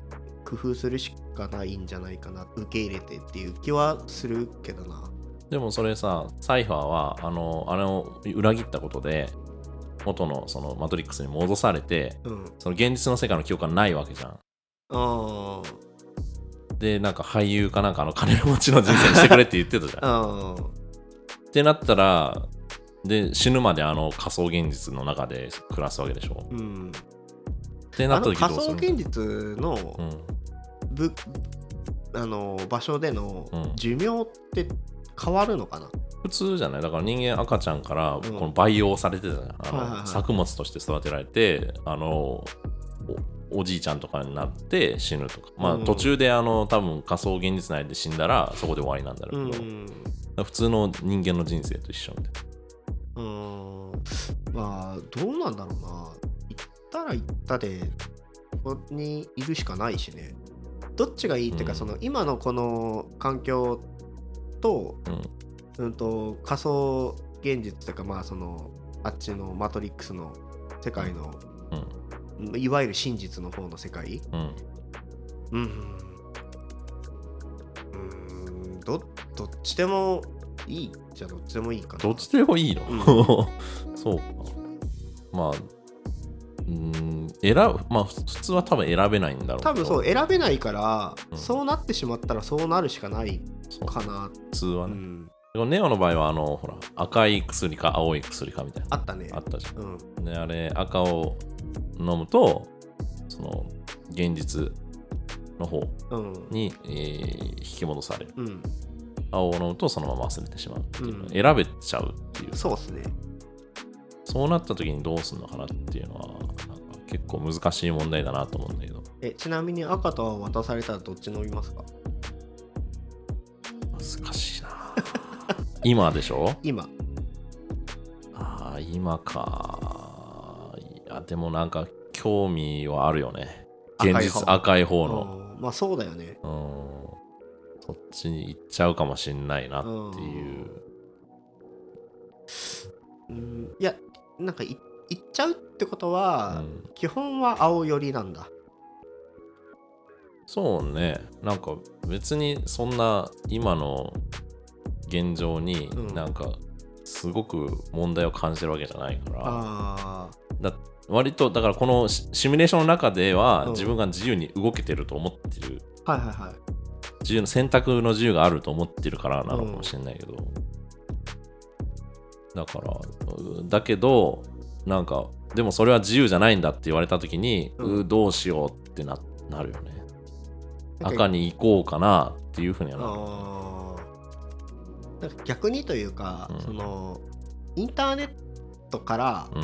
[0.43, 2.46] 工夫するしかないんじゃないかな。
[2.56, 5.10] 受け入れてっていう気はするけどな。
[5.50, 9.30] でもそれさサイファーはあのあれを裏切ったことで
[10.05, 12.45] 元のそのマトリックスに戻されてうん。
[12.59, 14.39] その現実の世界の記憶がないわけじゃん。
[14.89, 15.61] あ
[16.77, 20.55] でなんか俳優かなんかの金持ちの人生にしてくれって言ってたじゃん。
[21.47, 22.47] ってなったら
[23.05, 26.47] で死ぬまであの仮想現実の中で暮らすわけでしょ。
[26.51, 26.91] うん。
[26.91, 30.95] ってなった時どうする想現実のうん。
[30.95, 31.11] ぶ、
[32.13, 33.75] あの場所でのうん。
[33.75, 34.67] 寿命って
[35.21, 35.89] 変わるのかな、
[36.23, 36.82] 普通じゃない。
[36.82, 38.21] だから人間赤ちゃんからん。
[38.21, 40.08] この培養されてたじゃん、あのはいはいはい。
[40.08, 42.45] 作物として育てられてあのお
[43.52, 45.49] おじいちゃんとかになって死ぬとか。
[45.58, 45.84] まあうん。
[45.86, 49.86] 途中であの多分仮想現実内で死んだらそこで終わりなんだろううけど、ん
[50.43, 52.43] 普通の人間の人生と一緒みたい
[53.17, 53.91] うん。
[54.54, 55.89] まあどうなんだろうな。
[56.49, 57.82] 行ったら行ったで
[58.63, 60.34] ここにいるしかないしね。
[60.95, 61.78] どっちがいいっていうか、うん。
[61.78, 63.82] その今のこの環境
[64.63, 64.95] と,、
[65.78, 68.71] な、うん、と仮想現実とかまあその
[69.04, 70.34] あっちのマトリックスの
[70.82, 71.34] 世界の、
[72.39, 72.60] うん。
[72.60, 74.21] いわゆる真実の方の世界。
[74.32, 74.56] うん。
[75.52, 75.99] うん
[78.86, 79.04] ど
[79.36, 80.21] どっちでも
[80.67, 82.04] いいじゃあどっちでもいいかな。
[82.04, 82.99] どっちでもいいの、うん。
[83.97, 84.23] そうか。
[85.34, 91.38] まあうーん選ぶまあ普通は多分選べないんだろう多分そう選べないから、うん。
[91.38, 93.41] そうなってしまったらそうなるしかない
[93.79, 94.93] かな、普通はね、
[95.55, 98.88] うん、ネオの場合はあのほら赤い薬か青い薬かみたいな。
[98.91, 99.29] あったね。
[99.31, 100.21] あったじゃうん。
[100.23, 101.38] んであれ赤を
[101.99, 102.67] 飲むと
[103.29, 103.65] その
[104.12, 104.71] 現実
[105.59, 106.47] の方うん。
[106.49, 108.33] に、えー引き戻される。
[108.38, 108.63] うん。
[109.31, 111.23] 青を飲むとそのまま忘れてしまうっていうの。
[111.23, 111.29] うん。
[111.29, 112.55] 選べちゃうっていう。
[112.55, 113.01] そうっすね。
[114.25, 116.53] そうなった時にどうするのかなっていうのはなんか
[117.07, 119.03] 結構難しい問題だなと思うんだけど。
[119.21, 121.83] えちなみに赤と青渡されたらどっち飲みますか？
[124.21, 124.69] 難しいな。
[125.84, 126.56] 今でしょ？
[126.63, 126.88] 今。
[128.34, 130.76] ああ今か。
[130.78, 133.67] いやでもなんか興味はあるよね。
[133.99, 135.56] 現実赤赤いい方の。
[135.56, 135.62] うん。
[135.62, 136.39] まあそうだよね。
[136.43, 136.52] うん。
[137.82, 139.89] そっちに行っちゃうかもしんないなって
[140.21, 140.69] いう。
[143.30, 143.76] うん。
[143.80, 143.95] いや
[144.39, 144.78] なんかい
[145.10, 146.89] いっちゃうってことうは、ん。
[146.95, 148.47] 基本は青寄りなんだ
[150.53, 151.19] そうね。
[151.41, 154.13] なんか別にそんな今の
[155.07, 156.13] 現状にうん。
[156.13, 156.51] なんか
[157.03, 160.29] すごく問題を感じてるわけじゃないから、あ
[160.61, 160.73] だ
[161.09, 163.71] 割とだからこのシシミュレーションの中ではうん。
[163.71, 165.81] 自分が自由に動けてると思ってる。
[166.05, 166.55] あはいはいはい。
[167.21, 170.35] 自由の選択の自由があると思ってるからなのかもしれないけど、
[172.53, 174.43] だからうだけど
[174.85, 177.99] なんかでもそれは自由じゃないんだって言われた時に、うん。
[178.01, 179.17] うどうしようってな
[179.49, 180.02] なるよね
[181.03, 183.11] 赤に行こうかなっていうふうにはなる。
[185.29, 186.61] なんか逆にというか、うん。
[186.61, 187.21] その
[187.75, 188.29] インターネッ
[188.89, 189.61] トからうん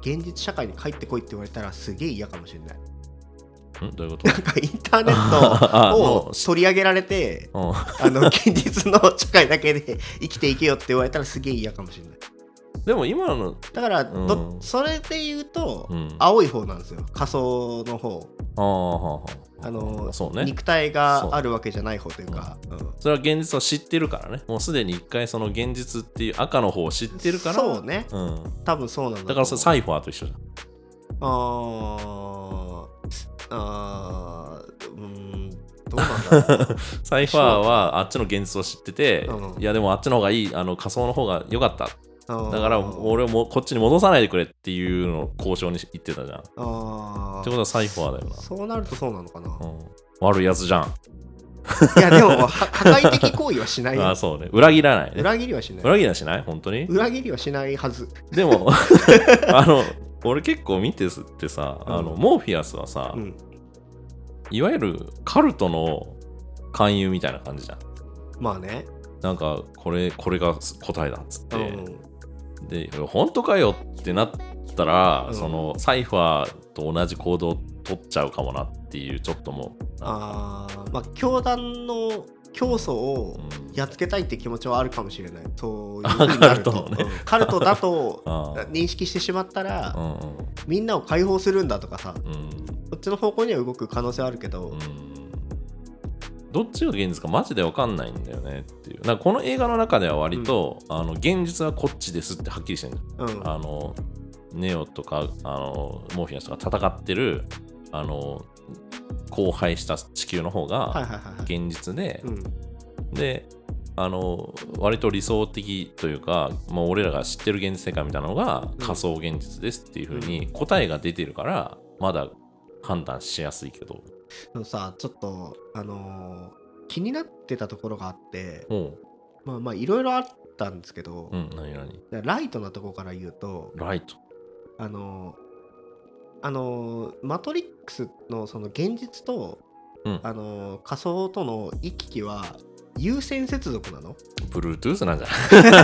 [0.00, 2.78] 現実社会に帰ってこいって言われたらすげえ嫌かもしれない。
[3.86, 3.90] ん。
[3.94, 4.28] どういうこと？
[4.28, 7.62] なんかインターネあットをの取り上げられてうん。
[7.70, 7.74] あ
[8.10, 12.18] の現実の社会だけで生きていけよって言われたらすげえ嫌かもしれない。
[12.84, 14.60] でも今の、だからど、うん。
[14.60, 17.06] それで言うと、うん、青い方なんですよ。
[17.12, 18.28] 仮想の方。
[18.56, 20.44] ああのそうね。
[20.44, 22.74] 肉体があるわけじゃない方というか、う。
[22.74, 22.78] ん。
[22.98, 24.42] それは現実を知ってるからね。
[24.48, 27.54] もうすでに一回その現実っていう赤の方を知ってるから。
[27.54, 28.06] そうね。
[28.10, 30.38] うん、多分そうなんだだからサイファーと一緒じゃん。
[31.20, 32.86] あー。
[33.50, 34.90] あー。
[34.90, 35.50] うーん。
[35.88, 39.62] どうなんだ サイファーはあっちの現実を知ってて、うん。
[39.62, 41.88] いやでもあっちの方がいいあの仮想の方が良かった
[42.50, 46.38] だから俺をもうこっちに戻さないでくれっていうのを交渉に言ってたじゃん。
[46.38, 49.78] ってあことはサイファーだよーそうなるとそうなのかな、な、うん、
[50.20, 50.94] 悪いやつじゃん。
[51.98, 54.02] いやでもは破壊的行為はしないよ。
[54.06, 54.48] ああそうね。
[54.52, 55.20] 裏切らないね。
[55.20, 55.84] 裏切りはしない。
[55.84, 56.42] 裏切りはしない？
[56.42, 56.84] 本当に？
[56.86, 58.08] 裏切りはしないはず。
[58.32, 58.68] でも
[59.52, 59.82] あの
[60.24, 61.94] 俺結構見てってさ、うん。
[61.94, 63.34] あのモーフィアスはさ、うん。
[64.50, 66.06] いわゆるカルトの
[66.72, 67.78] 勧誘みたいな感じじゃん。
[68.40, 68.86] まあね、
[69.20, 71.96] なんかこれこれが答えだっつって、うん、
[72.68, 74.30] で本当かよってなっ
[74.76, 75.34] たら、うん。
[75.34, 83.72] そのサイファーと同じ行動を取っちゃうかもなっていうちょっともうあーまあ教団の教祖をうん。
[83.72, 85.44] やっつけたいって気持ちはあるかもしれない。
[85.56, 86.70] そういうふうになると。
[86.72, 87.04] カルトのね。
[87.04, 87.10] うん。
[87.24, 90.18] カルトだとあ 認識してしまったら、あうん。
[90.66, 92.32] みんなを解放するんだとかさうん。
[92.90, 95.12] こっちの方向には動く可能性はあるけど、うん
[96.52, 99.06] どっちが現実かマジで分かんないんだよねっていう。
[99.06, 103.48] なんかこの映画の中では割と、あの現実はこっちですってはっきりしてるうん。
[103.48, 103.94] あの
[104.52, 107.44] ネオとかあのモーフィアスとか戦ってる
[107.90, 108.44] あの
[109.30, 112.44] 荒廃した地球の方が現実で、うん。
[113.14, 113.48] で
[113.96, 118.78] あの割と理想的というか、まあ、俺らが知ってる現実世界みたいなのがうん。
[118.78, 122.28] 仮想現実ですっていう風に答えが出てるからまだ
[122.82, 124.02] 判断しやすいけど
[124.54, 128.98] あのさちょっとあのー気になってたところがあっても
[129.44, 130.26] まあまあいろいろあっ
[130.58, 132.22] たんですけど、ううん何何？
[132.22, 134.16] ライトなところから言うとライト。
[134.78, 139.60] あのーあのーマトリックスのその現実と、
[140.04, 140.20] うん。
[140.22, 142.44] あのー仮想との行き来は
[142.98, 144.14] 有線接続なの
[144.50, 145.28] ？Bluetooth なんじゃ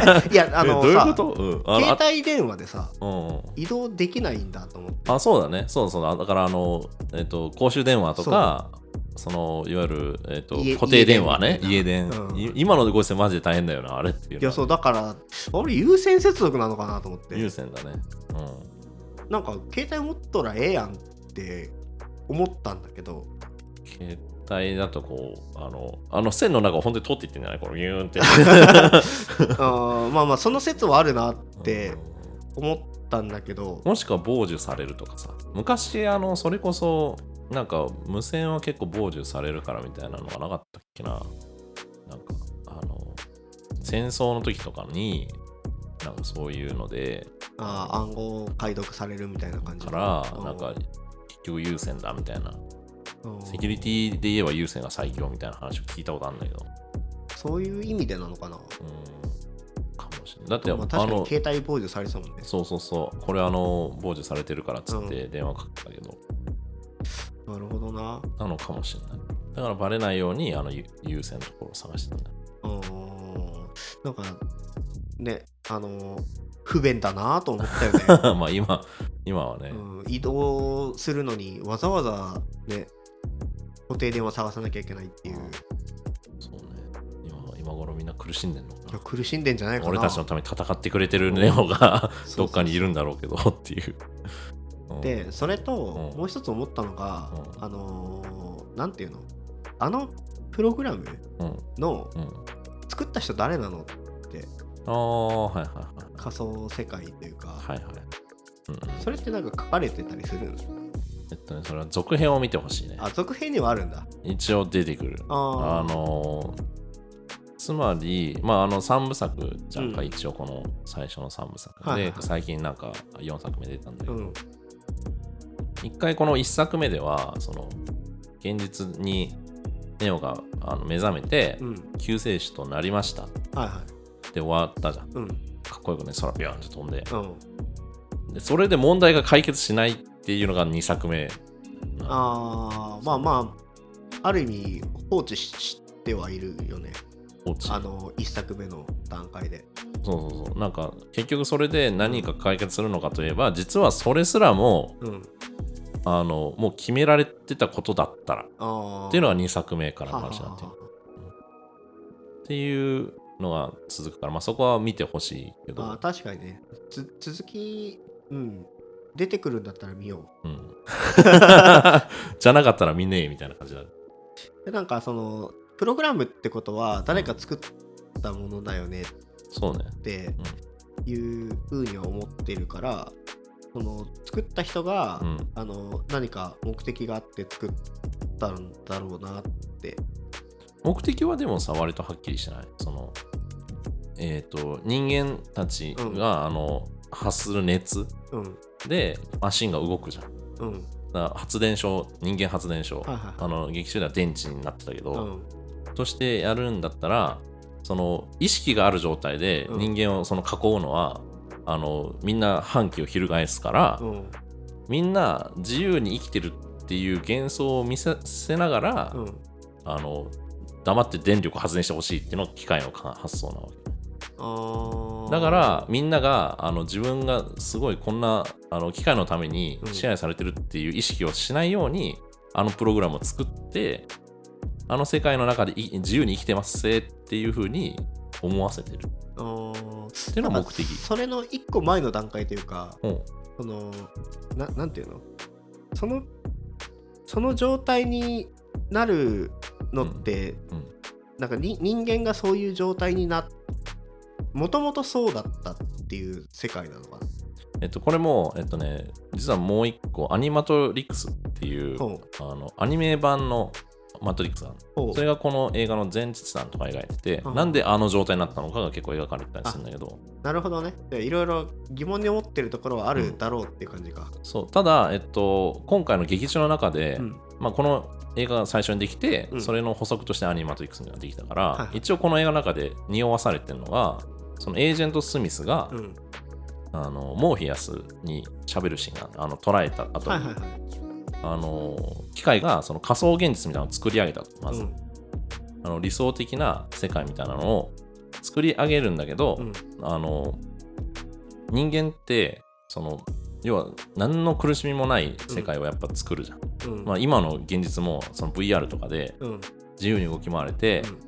[0.07, 0.29] ない？
[0.33, 3.41] いやあのえどういうさこと、うん、携帯電話でさあうんうん。
[3.57, 5.11] 移動できないんだと思って。
[5.11, 5.65] あそうだね。
[5.69, 6.27] そうそうだ。
[6.27, 8.69] からあの、えっと公衆電話とか
[9.17, 11.61] そのいわゆる、えっと家固定電話ね。
[11.63, 12.39] 家家電、うん。
[12.39, 17.39] い今のご時世マジで大変だよなあれっていういやそうだからあれ有線接続なのかなと思って。
[17.39, 18.01] 有線だね。
[19.31, 20.97] なんか携帯持ったらええやんっ
[21.35, 21.71] て
[22.29, 23.25] 思ったんだけど。
[23.31, 23.39] うん
[23.89, 24.19] 携
[24.51, 27.61] 帯だとこうあのあの線の中を本当に通っていってんじゃない？
[27.61, 28.21] このギューンって。
[28.23, 31.95] あーまあまあその説はあるなって
[32.57, 33.83] 思ったんだけど。
[33.85, 35.31] もしくは傍受されるとかさ。
[35.55, 37.17] 昔あのそれこそ
[37.51, 41.11] なんか無線は結構傍受されるからみたいなのがなかったっけな。
[41.11, 41.27] なんか
[42.67, 43.15] あの
[43.83, 45.29] 戦争の時とかに
[46.05, 47.27] なんかそういうので
[47.59, 50.45] ああ暗号解読されるみたいな感じからうん。
[50.45, 50.89] なんか結
[51.45, 52.51] 局優先だみたいな。
[52.51, 52.68] うん
[53.45, 56.67] セキュリティで言えば優先が最強みたいな話を聞いたことあるんだけど。
[57.37, 58.57] そういう意味でなのかな。
[58.57, 59.97] うん。
[59.97, 62.37] かもしれないだってまあ、確かに携帯傍受されてたもんね。
[62.43, 63.21] そうそうそう。
[63.21, 66.19] これあの傍受されてるからっつって電話かけたけど、
[67.47, 68.21] なるほどな。
[68.39, 69.11] なのかもしれない。
[69.55, 72.31] だからバレないようにあのゆ優先のところを探してたんだ。
[72.31, 74.05] ようん。
[74.05, 74.23] なんか
[75.19, 76.19] ねあの
[76.65, 78.35] 不便だなと思ったよね。
[78.39, 78.81] まあ今
[79.25, 82.87] 今はね、うん、移動するのにわざわざね
[83.89, 85.37] 固定電話探さなきゃいけないっていう。
[85.37, 85.39] い
[86.39, 86.61] そうね。
[87.27, 88.99] 今今頃みんな苦しんでんのかやな。
[89.01, 89.91] 苦しんでんじゃないかな。
[89.91, 93.95] 俺たちのために戦ってくれてるネオ がどっかにいるんだろうけどっていう。
[94.91, 95.01] うん。
[95.01, 96.19] でそれとうん。
[96.19, 97.65] もう一つ思ったのが、うん。
[97.65, 99.19] あのーなんていうの？
[99.81, 100.09] あの
[100.53, 101.05] プログラム
[101.41, 101.59] うん。
[101.79, 102.29] のうん、
[102.89, 103.85] 作った人誰なの
[104.87, 105.87] ああはいはいはい。
[106.17, 107.87] 仮想世界というか、はいはい。
[108.69, 110.73] うんうん、それってなんか書かれてたりするんですか？
[111.31, 112.97] えっとねそれは続編を見てほしいね。
[112.99, 114.07] あ続編にはあるんだ。
[114.25, 115.17] 一応出てくる。
[115.29, 115.81] あー。
[115.81, 116.79] あのー
[117.59, 120.07] つまり、まあ、あの3部作じゃんか、うん。
[120.07, 122.23] 一応この最初の3部作で、はいはいはい。
[122.23, 124.33] 最近なんか4作目出たんだけど、うん。
[125.83, 127.69] 一回この1作目ではその
[128.39, 129.37] 現実に
[129.99, 131.93] ネオがあの目覚めてうん。
[131.99, 133.25] 救世主となりました。
[133.25, 133.83] っはいは
[134.33, 135.09] て終わったじゃん。
[135.09, 135.29] いうん。
[135.29, 137.05] かっこよくね空ビョーンと飛んで。
[137.13, 138.33] うん。
[138.35, 139.97] でそれで問題が解決しない
[140.29, 141.27] っていうのが2作目
[142.03, 143.57] ああまあま
[144.21, 146.93] あある意味放置ししてはいるよね。
[147.47, 149.65] 落ちあの1作目の段階で。
[150.05, 150.59] そうそうそう。
[150.59, 155.23] なんか結局それで何か解決するのかといえば実はそれすらもうん。
[156.05, 158.43] あのもう決められてたことだったら。
[158.43, 158.47] っ
[159.11, 160.69] ていうのが2作目からのは話になってっ
[162.49, 166.61] ていうのが続くから、まあ、そこは見てほしいけど、まあ確かにね。
[166.91, 167.99] つ続き
[168.31, 168.67] うん
[169.19, 170.49] 出てくるんだったら見よう。
[170.49, 170.77] ん、
[172.39, 173.83] じゃなかったら見ねえみたいな感じだ
[174.71, 177.59] なんかそのプログラムってことは誰か作っ
[178.23, 179.05] たものだよね
[179.51, 179.87] そうね。
[179.91, 180.35] って
[181.05, 183.13] いうふうには思ってるから
[183.73, 185.49] その作った人が、うん。
[185.55, 187.71] あの何か目的があって作っ
[188.39, 189.43] たんだろうなっ
[189.81, 189.97] て。
[190.85, 192.69] 目的はでもさ割とはっきりしてない。
[192.79, 193.13] その
[194.17, 196.47] えっ、と人間たちが、うん。
[196.47, 200.25] あの発する熱うんでマシンが動くじゃん。
[200.61, 200.85] うん。
[201.13, 203.21] だ発電所人間発電所、はいはい。
[203.39, 205.41] あの劇中では電池になってたけど、
[205.87, 205.95] うん。
[205.95, 207.39] としてやるんだったら
[207.83, 209.79] その意識がある状態でうん。
[209.79, 211.21] 人間をその囲うのは、
[211.67, 214.31] あのみんな反旗を翻すから、うん。
[214.89, 219.35] みんな自由に生きてるっていう幻想を見せせながら、うん。
[219.85, 220.31] あの
[220.85, 223.77] 黙って電力を発電してほしいっていうのが機械のか発想なわけ
[225.31, 229.95] だからみんながあの自分がすごいこんなあの機械のためにうん。
[229.95, 232.17] 支配されてるっていう意識をしないように、
[232.55, 234.07] あのプログラムを作って
[234.89, 237.99] あの世界の中でい自由に生きてますせっていうふうに
[238.43, 238.97] 思わせてる。
[238.97, 239.05] って
[239.41, 240.85] いうのが目的。
[240.85, 243.21] それの一個前の段階というかうん。
[243.57, 243.91] その
[244.57, 245.21] ななんていうの？
[245.95, 246.23] その
[247.27, 248.49] その状態に
[248.91, 249.51] なる
[249.93, 250.87] のって、うん。
[251.39, 253.49] なんかに人間がそういう状態にな
[254.53, 255.77] もともとそうだったっ
[256.09, 257.27] ていう世界なのかな？
[257.81, 263.71] えっと、これも、えっとね、実はもう一個、アニマトリクスっていうほあのアニメ版の
[264.21, 265.15] マトリックスがあるほう。
[265.15, 267.55] それがこの映画の前日談とか描いてて、うん。
[267.55, 270.93] なんであの状態になったのかが結構描かれてたりするんだけど、なるほどね。
[271.09, 277.37] でいろいろ疑問に思ってるところはあるだろうっていう感じか、そうただ、えっと、今回の劇中の中で、うん。
[277.61, 279.63] まあ、この映画が最初にできて、うん。
[279.63, 281.99] それの補足としてアニマトリックスができたから、はいはい。
[281.99, 284.19] 一応この映画の中で匂わされてるのが
[284.59, 286.15] そのエージェント・スミスが、うん。
[286.91, 287.93] あのモーフィアス
[288.25, 290.81] に喋るシーンがあの捉えた後に、はいはいはい。
[291.43, 294.97] あの機械がその仮想現実みたいなのを作り上げたとまず、うん。
[295.85, 297.93] あの理想的な世界みたいなのを
[298.43, 299.73] 作り上げるんだけど、うん。
[300.03, 300.59] あの
[301.71, 303.21] 人間ってその
[303.63, 307.05] 要は何の苦しみもない世界をやっぱ作るじゃん、うん。
[307.05, 309.61] まあ、今の現実もその VR とかでうん。
[309.97, 311.28] 自由に動き回れて、うん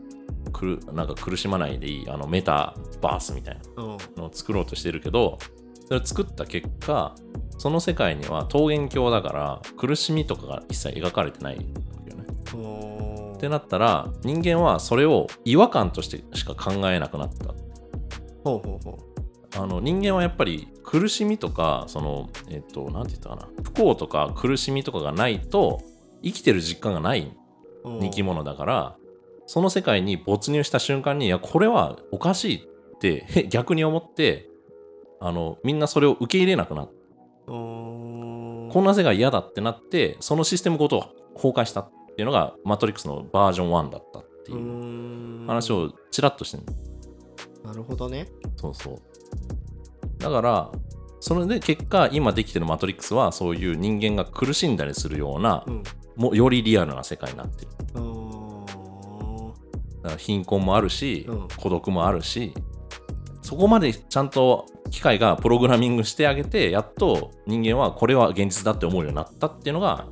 [0.53, 3.97] くるなんか苦しまないでいいあのメタバースみたいなうん。
[4.17, 5.39] のを作ろうとしてるけど
[5.87, 7.15] それを作った結果
[7.59, 11.63] その世界には桃源郷だから苦しみとかが一切描かれてないわ
[12.05, 13.33] けよね。
[13.35, 17.55] ってなったら人間はそれを違和感としてしか考えなくなった。
[18.45, 18.99] ほうほうほ
[19.57, 23.49] あの人間はやっぱり苦しみとかそのえっと何て言ったかな。
[23.63, 25.81] 不幸とか苦しみとかがないと
[26.23, 27.37] 生きてる実感がない
[27.85, 28.01] うん。
[28.01, 28.97] 生き物だから
[29.53, 34.49] その世界に没入した瞬間にいやこれはおかしいってへ 逆に思って
[35.19, 36.95] あのみんなそれを受け入れなくなって
[37.49, 37.55] うー。
[37.57, 45.45] んこんな世界嫌だってなってそのシステムごと崩壊したっていうのがマトリックスのバージョン1だったっていうん。
[45.49, 46.63] 話をちらっとしてる
[47.65, 48.29] なるほどね。
[48.57, 48.99] そうそう。
[50.21, 50.71] だから
[51.19, 55.83] それで結果今できてるマトリックスはそういう人間が苦しんだりするようなうん。
[56.15, 57.71] もうよりリアルな世界になってる
[60.19, 61.49] 貧困もあるし、うん。
[61.57, 62.55] 孤独もあるし
[63.43, 70.07] そこまでちゃんと機械がプログラミングしてあげてやっと人間はこれは現実だって思うようになったっていうのが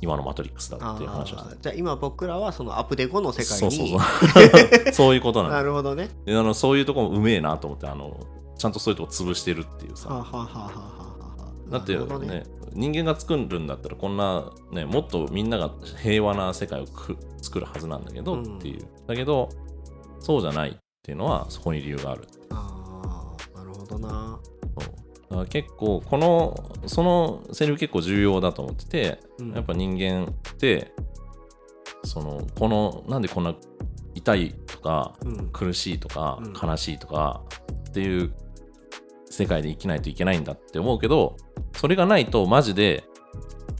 [0.00, 1.56] 今のマトリックスだっていう話をした。
[1.56, 4.00] じゃあ今僕らはそのアップデ後の世界にそうそう。
[4.00, 6.10] そ うそういうことなの なるほどね。
[6.26, 8.18] であのそういうとこもうめえなと思ってあの
[8.58, 10.08] ちゃんとそういうとこ潰してるっていうさ。
[10.08, 11.01] はあ、はあはあは
[11.72, 12.44] だってなるほどね。
[12.74, 15.70] 人間が作るんだったらこんなねもっとみんなが
[16.02, 18.58] 平和な世界をく作るはずなんだけどうん。
[18.58, 19.48] っていう、だけど
[20.20, 22.28] そうじゃないっていうのはそこに理由がある。
[22.50, 24.40] ああなるほどな。
[25.30, 25.46] そう。
[25.46, 29.52] 結構このそのセリフ結構重要だと思ってて、うん。
[29.52, 30.92] やっぱ人間って
[32.04, 33.54] そのこのなんでこんな
[34.14, 35.48] 痛いとかうん。
[35.52, 36.52] 苦しいとかうん。
[36.52, 37.42] 悲しいとか
[37.88, 38.32] っていう
[39.32, 41.36] 世界で生きないといけないんだって思うけど
[41.74, 43.04] それがないとマジで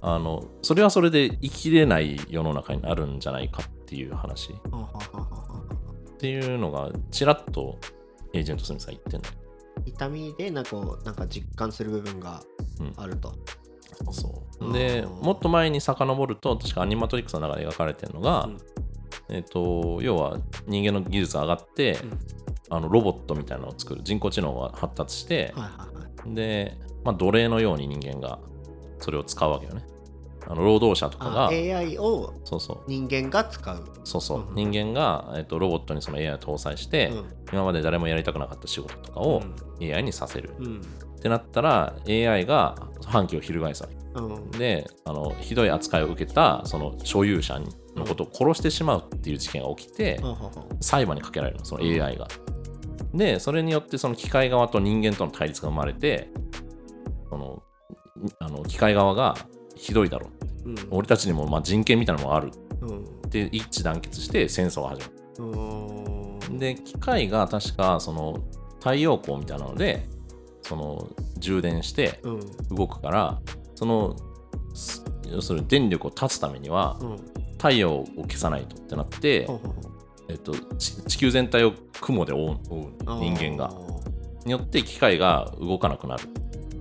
[0.01, 4.53] あのそれはそれで生きれない世の中になるんじゃないかっていう話。
[4.53, 7.79] っていうのがちらっと
[8.33, 9.35] エージェント・スミスが言ってんだよ。
[9.85, 12.43] 痛みでなんかなんか実感する部分が
[12.81, 12.93] うん。
[12.97, 13.35] あると、
[14.11, 14.73] そう。
[14.73, 18.59] でうんもっと前に遡ると確かアニマトリックスの中で描かれてるのが、うん。
[19.29, 22.19] えっと要は人間の技術が上がって、うん
[22.73, 24.01] あのロボットみたいなのを作る。
[24.03, 26.35] 人工知能が発達して、はいはいはい。
[26.35, 28.39] で、まあ、奴隷のように人間が
[28.99, 29.85] それを使うわけよね。
[30.47, 32.79] あの労働者とかがあ AI をそうそう。
[32.89, 34.55] 人間が使う、そうそう、うん。
[34.55, 37.25] 人間が、えっと、ロボットにその AI を搭載して、うん。
[37.53, 39.43] 今まで誰もやりたくなかった仕事とかを
[39.79, 39.95] うん。
[39.95, 40.81] AI にさせる、うん。
[40.81, 44.51] ってなったら AI が反旗を翻すわけうん。
[44.53, 47.61] であのひどい扱いを受けたその所有者
[47.95, 50.19] のことを殺してしまうっていう事件が起きて、
[50.81, 52.27] 裁判にかけられるのその AI が。
[53.14, 56.31] でそれによってその機械側と人間との対立が生まれて
[57.29, 57.62] その
[58.38, 59.37] あの機械側が
[59.77, 60.31] ひどいだろ
[60.64, 60.70] う。
[60.70, 60.77] うん。
[60.90, 62.51] 俺たちにもまあ人権みたいなのもある。
[62.83, 63.05] うん。
[63.05, 65.03] って一致団結して戦争が始
[65.40, 66.59] まる。
[66.59, 68.38] で機械が確かその
[68.79, 70.07] 太陽光みたいなので
[70.62, 72.40] その充電してうん。
[72.77, 73.40] 動くから
[73.75, 74.16] その
[74.75, 77.16] す要するに電力を断つためにはうん。
[77.53, 79.46] 太陽を消さないとってなって
[80.33, 82.59] えっと、ち地球全体を雲で覆う
[83.05, 83.71] 人間が。
[84.45, 86.27] によって機械が動かなくなるっ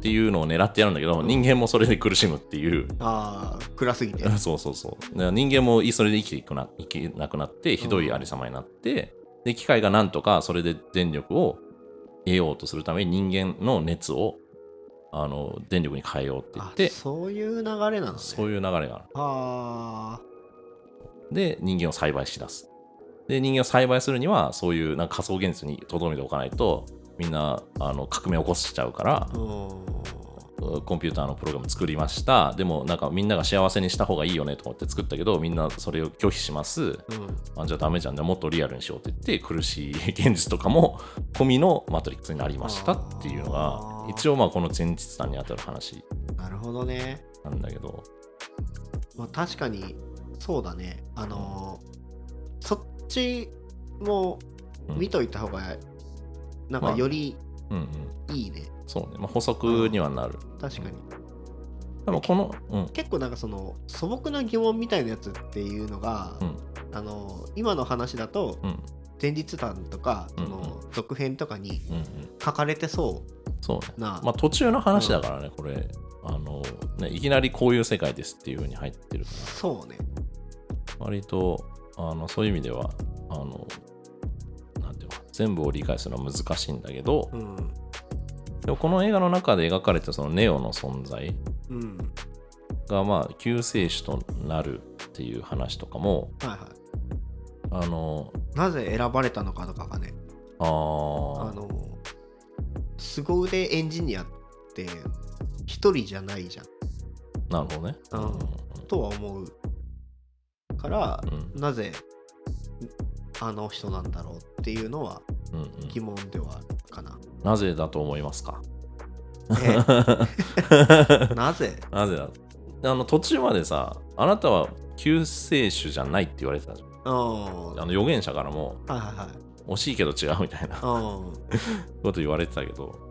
[0.02, 1.28] ていうのを狙ってやるんだけど、うん。
[1.28, 2.88] 人間もそれで苦しむっていう。
[3.00, 4.28] あー暗すぎて。
[4.40, 5.32] そうそうそう。
[5.32, 9.14] 人間もそれで生きていくな生きなくなってひどいありさまになって、
[9.46, 11.60] で機械がなんとかそれで電力を
[12.26, 14.38] 得ようとするために人間の熱を
[15.12, 17.64] あの電力に変えようって言っあてそういう流れ
[18.00, 18.20] なのね。
[18.20, 19.06] そういう流れがある。
[19.16, 20.22] あ
[21.32, 22.71] で人間を栽培しだす
[23.28, 26.86] で人間を栽培するにはそういうなんか仮想現実に留めておかないと
[27.18, 29.30] みんなあの革命を起こしちゃうから
[30.86, 32.54] コンピューターのプログラム作りました。
[32.54, 36.82] でもなんかみんなが幸せにした方がいいよねと思って作ったけどみんなそれを拒否します。
[36.84, 36.98] うん。
[37.58, 38.16] あじゃあダメじゃん。
[38.16, 41.00] じゃあもっとリアルにしようって言って苦しい現実とかも
[41.34, 43.82] 込みのマトリックスになりましたっていうのが
[44.16, 46.04] 一応まあこの前日談にあたる話。
[46.38, 47.24] なるほどね。
[47.44, 48.04] なんだけど。
[49.18, 49.96] まあ確かに
[50.38, 51.04] そうだね。
[51.16, 51.92] あのー
[52.64, 52.80] そっ
[53.12, 53.50] ち
[54.00, 54.40] も
[54.90, 55.62] うん見といた方が
[56.70, 57.36] なんまあかより
[57.70, 57.88] うん
[58.30, 58.36] うん。
[58.36, 60.40] いいね、そうね、まあ、補足にはなる。
[60.60, 60.96] 確かに。
[62.06, 62.90] でもこのうん。
[62.90, 66.58] 結構なんかその素朴な疑問みたいなやつっていうのが、うん。
[66.94, 68.80] あの今の話だとうん。
[69.22, 72.06] 前日談とか、うんその続編とかにうんうん。
[72.44, 73.24] 書かれてそ
[73.62, 73.94] そうね。
[73.98, 75.88] うな、まあ途中の話だからね、これ。
[76.24, 76.62] あの
[77.00, 79.98] ねいきなりこういう世界ですっていう風に入ってるかそうね。
[79.98, 81.66] ら割と
[82.10, 82.90] あのそういう意味では
[83.30, 83.68] あの
[84.82, 87.56] なんていうの全部を理解するのは難しいんだけど、うん。
[88.62, 91.36] でもこの映画の中で描かれたそのネオの存在
[91.70, 91.98] うん。
[92.88, 96.60] がまあ救世主となるっていう話とかもはいはい。
[97.84, 100.14] あのなぜ選ばれたのかとかがね。
[100.60, 101.68] あの
[102.98, 104.26] 凄腕エンジニアっ
[104.76, 104.86] て
[105.66, 106.66] 一人じゃないじゃん。
[107.50, 107.98] なるほどね。
[108.12, 108.88] うん。
[108.88, 109.46] とは思う
[110.82, 111.24] から、
[111.54, 111.62] うん。
[111.62, 111.92] なぜ
[113.40, 115.22] あの人なんだろうっていうのは
[115.54, 115.90] うんうん。
[115.90, 117.18] 疑問ではあるかな。
[117.44, 118.62] なぜだと思いますか？
[119.62, 119.76] え
[121.36, 121.76] なぜ？
[121.92, 122.16] なぜ
[122.82, 122.92] だ？
[122.92, 126.88] あの途中までさあなたは救世主じゃないって言われてたじゃん。
[127.04, 129.28] あの預言者からもはいはいはい。
[129.72, 131.34] 惜しいけど違うみたいなこ
[132.04, 133.10] あと言われてたけど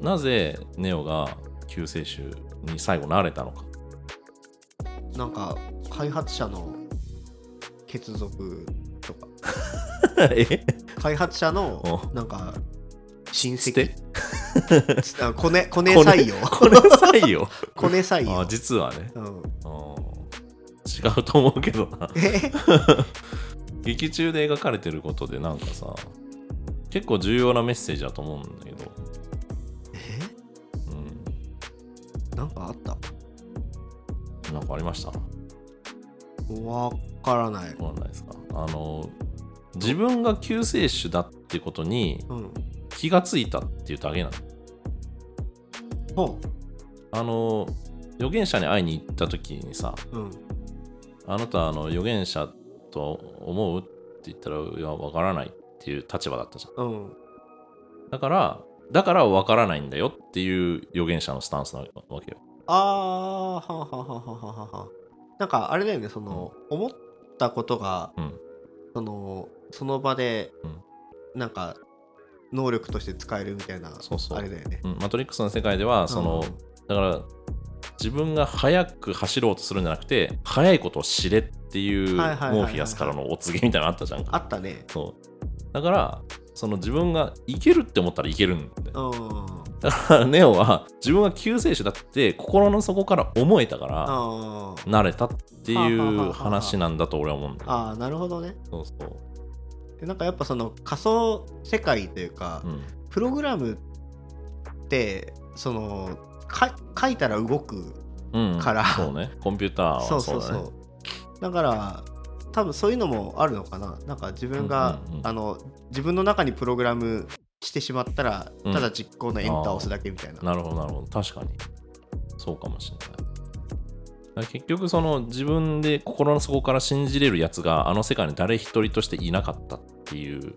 [0.00, 1.28] なぜネオが
[1.66, 2.22] 救世主
[2.62, 3.64] に最後なれたのか？
[5.16, 5.56] なんか
[5.96, 6.74] 開発者の
[7.86, 8.66] 血族
[9.00, 9.28] とか。
[10.32, 10.64] え？
[11.00, 11.80] 開発者の
[12.10, 12.14] お。
[12.14, 12.54] なんか
[13.32, 13.90] 親戚。
[15.36, 16.34] コネコネ採用。
[16.46, 17.48] これ採用？
[17.76, 18.40] コネ採用。
[18.40, 19.10] あ実はね。
[19.14, 19.44] うん、うん
[20.86, 22.08] 違うと思うけどな。
[22.14, 22.52] え？
[23.82, 25.94] 劇中で描かれてることでなんかさ
[26.90, 28.92] 結構重要なメッセージだと思うんだけど、
[29.92, 30.18] え？
[32.32, 32.92] うなんかあった？
[34.52, 35.12] ん、なんかありました？
[36.64, 36.92] わ
[37.22, 37.70] からない。
[37.78, 38.34] そうなんですか？
[38.54, 39.08] あの
[39.76, 42.50] 自分が救世主だってことにうん。
[42.96, 44.36] 気がついたっていうだけなの。
[46.14, 46.38] ほ
[47.10, 47.66] あの
[48.16, 50.30] 預言者に会いに行った時にさううん。
[51.26, 52.48] あなたあの預言者
[52.92, 53.88] と思うって
[54.26, 56.86] 言ったらいやわからないっていう立場だったじゃん。
[56.86, 57.12] うん。
[58.10, 58.60] だから
[58.92, 62.38] だからわからないんだよっていう預言者のスタンスなわけよ。
[62.66, 64.88] ああははははははは
[65.44, 66.90] なんかあれだよねその、思っ
[67.38, 68.34] たことが、うん。
[68.94, 71.38] そのその場で、うん。
[71.38, 71.76] なんか
[72.50, 74.38] 能力として使えるみたいなそうそう。
[74.38, 74.80] あれだよね。
[74.84, 76.42] うん、マトリックスの世界ではその、
[76.88, 77.20] だから
[77.98, 84.24] 自分が速く走ろうとするんじゃなくて速いことを知れっていうモーフィアスからのお告げみたいなのあったじゃん。
[84.24, 84.86] かあったね。
[84.88, 85.72] そう。
[85.74, 86.22] だから
[86.54, 89.10] その自分がいけるって思ったらいけるんだよ。
[89.10, 94.06] うんだからネオは自分が救世主だって心の底から思えたから
[94.86, 95.28] 慣れたっ
[95.62, 98.56] ていはあはあはあはあう話なんだと俺は思うんだよあーなるほどね。
[98.70, 100.00] そうそう。
[100.00, 102.82] でなんかやっぱその仮想世界というか、うん。
[103.10, 106.18] プログラムってその
[106.48, 107.94] か書いたら動く
[108.32, 108.86] うん、から。
[108.86, 109.32] そうね。
[109.40, 110.64] コンピューターはそそううだねそう。
[110.64, 112.04] そうだから
[112.52, 113.98] 多分そういうのもあるのかな。
[114.06, 115.26] なんか自分が、うんうんうん。
[115.26, 115.58] あの
[115.90, 117.28] 自分の中にプログラム
[117.64, 118.72] してしまったら、うん。
[118.72, 120.42] ただ実行のエンターを押すだけみたいな。
[120.42, 121.06] なるほどなるほど。
[121.06, 121.48] 確かに。
[122.38, 124.46] そうかもしれない。
[124.46, 130.54] 結局その自分で心の底から信じれるやつがあの世界に誰一人としていなかったっていう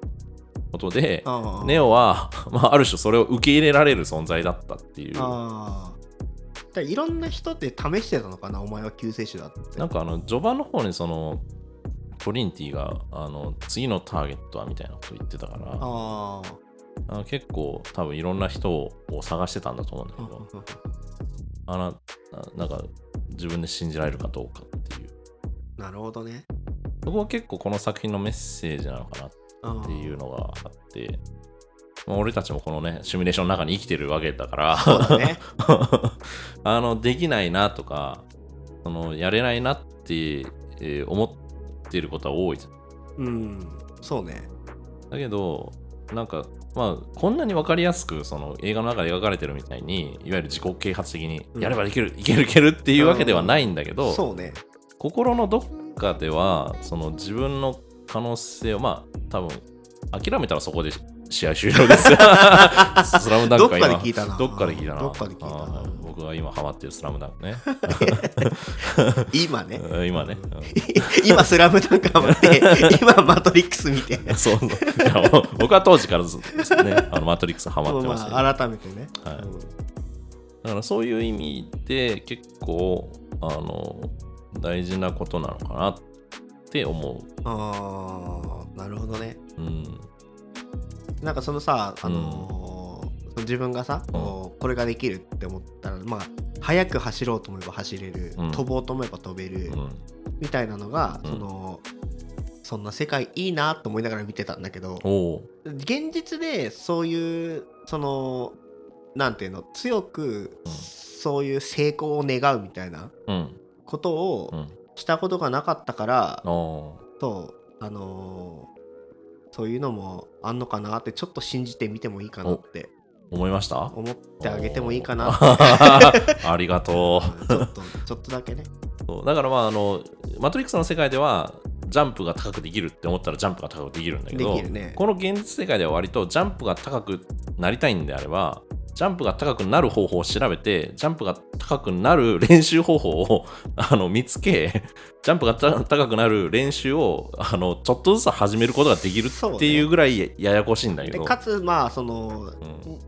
[0.71, 1.23] ことで
[1.65, 5.13] ネオは、 まあ、ある種それを受け入れられる存在だったっていう。
[5.13, 9.79] だいろんな人って試してたのかなお前は救世主だって。
[9.79, 11.39] なんかあの序盤の方にその
[12.17, 15.77] トリンティがあの次のターゲットはみたいなこと言ってたから
[17.07, 18.91] ああ結構多分いろんな人を
[19.21, 20.23] 探してたんだと思うんだけ
[21.67, 21.93] あどあな
[22.55, 22.83] なんか
[23.29, 25.09] 自分で信じられるかどうかっていう。
[25.81, 26.45] なるほどね。
[27.03, 29.31] そこは結構この作品のメッセージなのかなっ
[29.63, 31.19] あていうのがあって、
[32.05, 35.37] まあ俺たちもこのねシミュレーションの中に生きてるわけだからね。
[36.63, 38.23] あのできないなとか
[38.83, 40.39] そのやれないなって、
[40.81, 43.25] えー思ってることは多いじゃん。
[43.25, 43.67] うん。
[44.01, 44.49] そうね。
[45.09, 45.71] だけど
[46.13, 46.45] なんか
[46.77, 51.63] まあこんなに分かりやすくその映画の中で描かれてるみたいにいわゆる自己啓発的にうん。
[51.63, 54.53] やればいける、いけるいけるっていうわけではないんだけど、そうね。
[54.99, 59.49] 心のどっかではその自分の可能性をまあ多分
[60.11, 60.91] 諦めたらそこで
[61.29, 62.11] 試合終了です。
[62.11, 62.17] よ
[63.03, 64.37] スラムダンどっかで聞いたな。
[64.37, 65.01] どっかで聞いたな。
[65.01, 65.83] どっかで聞いたな。
[66.01, 67.55] 僕が今ハマってるスラムダンクね。
[69.33, 69.77] 今ね。
[69.77, 70.37] うん今ね、
[71.25, 72.61] 今スラムダンクハマって
[73.01, 74.17] 今マトリックス見て。
[74.17, 74.59] うんそう。
[75.59, 78.35] 僕は当時からずっとねあのマトリックスハマってましたけど。
[78.37, 79.35] まあ、改めてね、はい。
[79.35, 79.59] うん。
[80.63, 83.11] だからそういう意味で結構
[83.41, 84.01] あの
[84.59, 85.95] 大事なことなのかなっ
[86.71, 88.41] て思あ
[88.75, 89.37] あなるほどね。
[89.57, 89.61] う。
[89.61, 89.99] うん。
[91.21, 92.67] なんかそのさ、あのー
[93.41, 96.21] 自分がさ、こうこれができるって思ったらまあ
[96.59, 98.51] 速く走ろうと思えば走れる、うん。
[98.51, 99.89] 飛ぼうと思えば飛べる、うん、
[100.39, 101.31] みたいなのが、うん。
[101.31, 101.79] その
[102.63, 104.99] そんな世界いいなと思いながら見てたんだけど。
[105.65, 108.53] 現実でそういうその
[109.15, 110.71] なんていうの強くうん。
[110.71, 113.55] そういう成功を願うみたいなうん。
[113.85, 114.67] ことをうん。
[114.95, 118.76] したことがなかったから、おとあのー
[119.57, 122.89] そういうのもあんのかなってちょっと信じてみてもいいかなって
[123.31, 123.87] 思いました？
[123.87, 128.63] 思ってあげてもいいかな ありがとちょっとちょっとだけね。
[129.01, 129.05] う。
[129.07, 129.25] そう。
[129.25, 130.01] だからまああの、
[130.39, 131.53] マトリックスの世界では、
[131.87, 134.93] ジャンプが高くできるって思ったらジャンプが高くできるんだけど、ね。
[134.95, 137.25] この現実世界では割とジャンプが高く
[137.57, 138.61] なりたいんであれば、
[138.97, 143.45] ジャンプが高くなる方法を調べて、ジャンプが高くなる練習方法を
[143.77, 144.83] あの見つけ、
[145.21, 151.19] ジャンプがた高くなる練習をあのちょっとずつ始めることができるっていうぐらいややこしいんだけど。
[151.19, 152.99] でかつまあそのうん。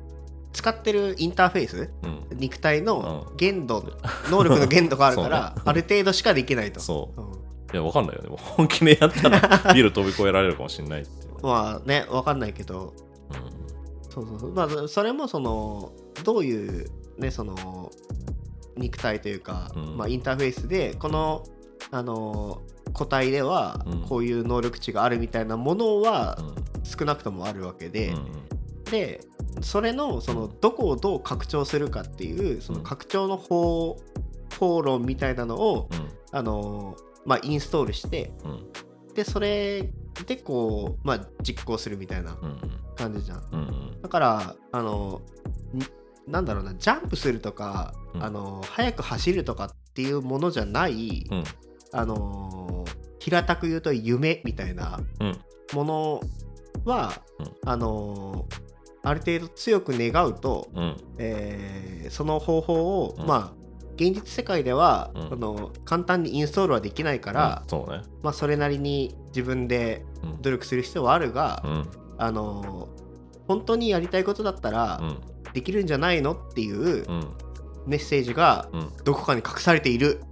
[0.51, 2.37] 使ってるインターフェースうん。
[2.37, 3.83] 肉体の限度、
[4.29, 6.79] 能力の限度があるから、 ある程度しかできないと。
[6.79, 7.21] そう。
[7.21, 7.28] うん
[7.71, 12.93] いやわかんないよでも本気でやったら ビル飛び越えられるかもしれないっていう、まあね分かんないけど。
[14.09, 14.53] そうそうそう。
[14.53, 15.91] まあそれもその
[16.23, 17.91] どういうねその
[18.75, 19.97] 肉体というか、うん。
[19.97, 21.43] まあ、インターフェースでこの
[21.91, 22.61] あの
[22.93, 24.01] 個体ではうん。
[24.01, 26.47] こういう能力値があるみたいなものはうん。
[26.47, 28.49] うん少なくともあるわけで、うん
[28.89, 29.21] で
[29.61, 33.97] それのそのどこをどう拡張するかっていうその拡張の方
[34.57, 35.89] 法論みたいなのを
[36.31, 36.95] あの、
[37.25, 38.51] まあ、インストールしてうん。
[38.51, 38.71] うん
[39.15, 39.91] でそれ
[40.27, 42.57] でこう、まあ、実行するみたいなうん
[42.95, 43.43] 感じじゃん。
[43.51, 44.01] うんうん。
[44.01, 45.21] だからあの
[45.73, 45.83] に
[46.27, 48.23] なんだろうなジャンプするとか、うん。
[48.23, 51.43] あの速く走るとかっていうものじゃない、うん。
[51.91, 52.85] あの
[53.19, 55.37] 平たく言うと夢みたいなうん。
[55.73, 56.21] もの
[56.85, 57.69] は、うん。
[57.69, 58.45] あの
[59.03, 60.97] ある程度強く願うと、うん。
[61.17, 63.27] えーその方法を、うん。
[63.27, 63.58] まあ
[63.99, 65.33] 現実世界では、うん。
[65.33, 68.03] あの簡単にインストールはできないから、そうね。
[68.23, 70.41] まあ、それなりに自分でうん。
[70.41, 71.89] 努力する必要はあるが、うん。
[72.17, 72.87] あの
[73.47, 75.17] 本当にやりたいことだったら、うん。
[75.53, 77.27] できるんじゃないのっていううん。
[77.87, 78.89] メッセージがうん。
[79.03, 80.21] どこかに隠されている。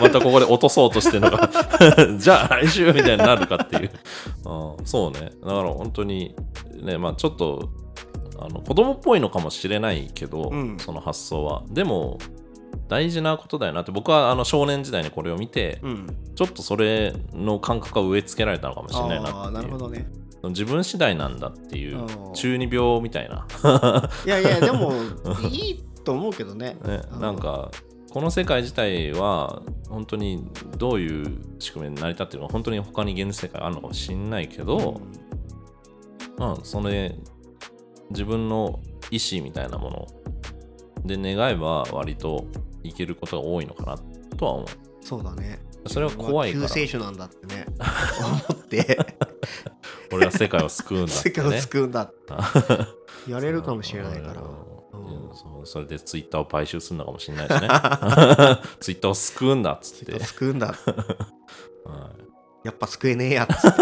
[0.00, 1.50] またここで落とそうとしてるのが
[2.16, 3.90] じゃあ来週みたいになるかっていう、
[4.78, 5.30] うん、そうね。
[5.42, 6.34] だから本当に
[6.80, 7.68] ねまあちょっと
[8.38, 10.78] あの子供っぽいのかもしれないけど、うん。
[10.78, 11.62] その発想は。
[11.70, 12.18] でも
[12.88, 19.62] 大事なことだよなって僕はあの少年時代にこれを見て、うん、ちょっとそれの感覚が植え付けられたのかもしれないなああっていう。
[19.62, 20.06] なるほどね。
[20.44, 23.46] 自分次第なんだっていううん中二病みたいな。
[24.24, 24.92] いやいやでも
[25.50, 26.76] いいと思うけどね。
[26.84, 27.70] ねう、んなんか
[28.10, 35.00] この世界自体は本当にどういう仕組みに成り立ってるのか本当に他に現実世界あるのかもしれないけど、
[36.38, 37.14] まあそれ
[38.10, 38.80] 自分の
[39.10, 40.06] 意思みたいなもの。
[41.04, 42.44] で願えば割と
[42.82, 43.98] いけることが多いのかな
[44.36, 44.66] とは思う。
[45.00, 45.60] そうだね。
[45.86, 46.68] それは怖いから。
[46.68, 47.66] 救世主なんだってね。
[48.52, 48.98] 思って。
[50.12, 51.48] 俺は世界を救うんだっ世てね。
[51.48, 52.12] 界を救うんだっ
[53.26, 53.30] て。
[53.30, 54.42] やれるかもしれないから。
[54.42, 54.78] うん
[55.60, 55.66] うん。
[55.66, 57.58] それでツイッターを買収するのかもしれないしね。
[58.80, 60.68] ツイッターを救うんだっつって、救うんだ。
[61.84, 62.10] は
[62.64, 63.78] やっぱ救えねえやっつって。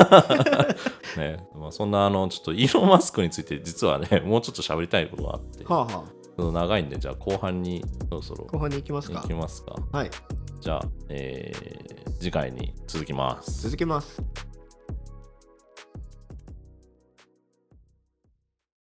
[1.16, 8.52] い ねまあ、そんなあのちょっとイーロン・マスクについて実はね もうちょっと喋りたいことがあって、はあはちょっと長いんでじゃあ後半にそろそろあ。
[8.52, 10.10] 後半に行きます行かきますかはい。
[10.60, 14.22] じゃあ、えー次回に続きます続けます。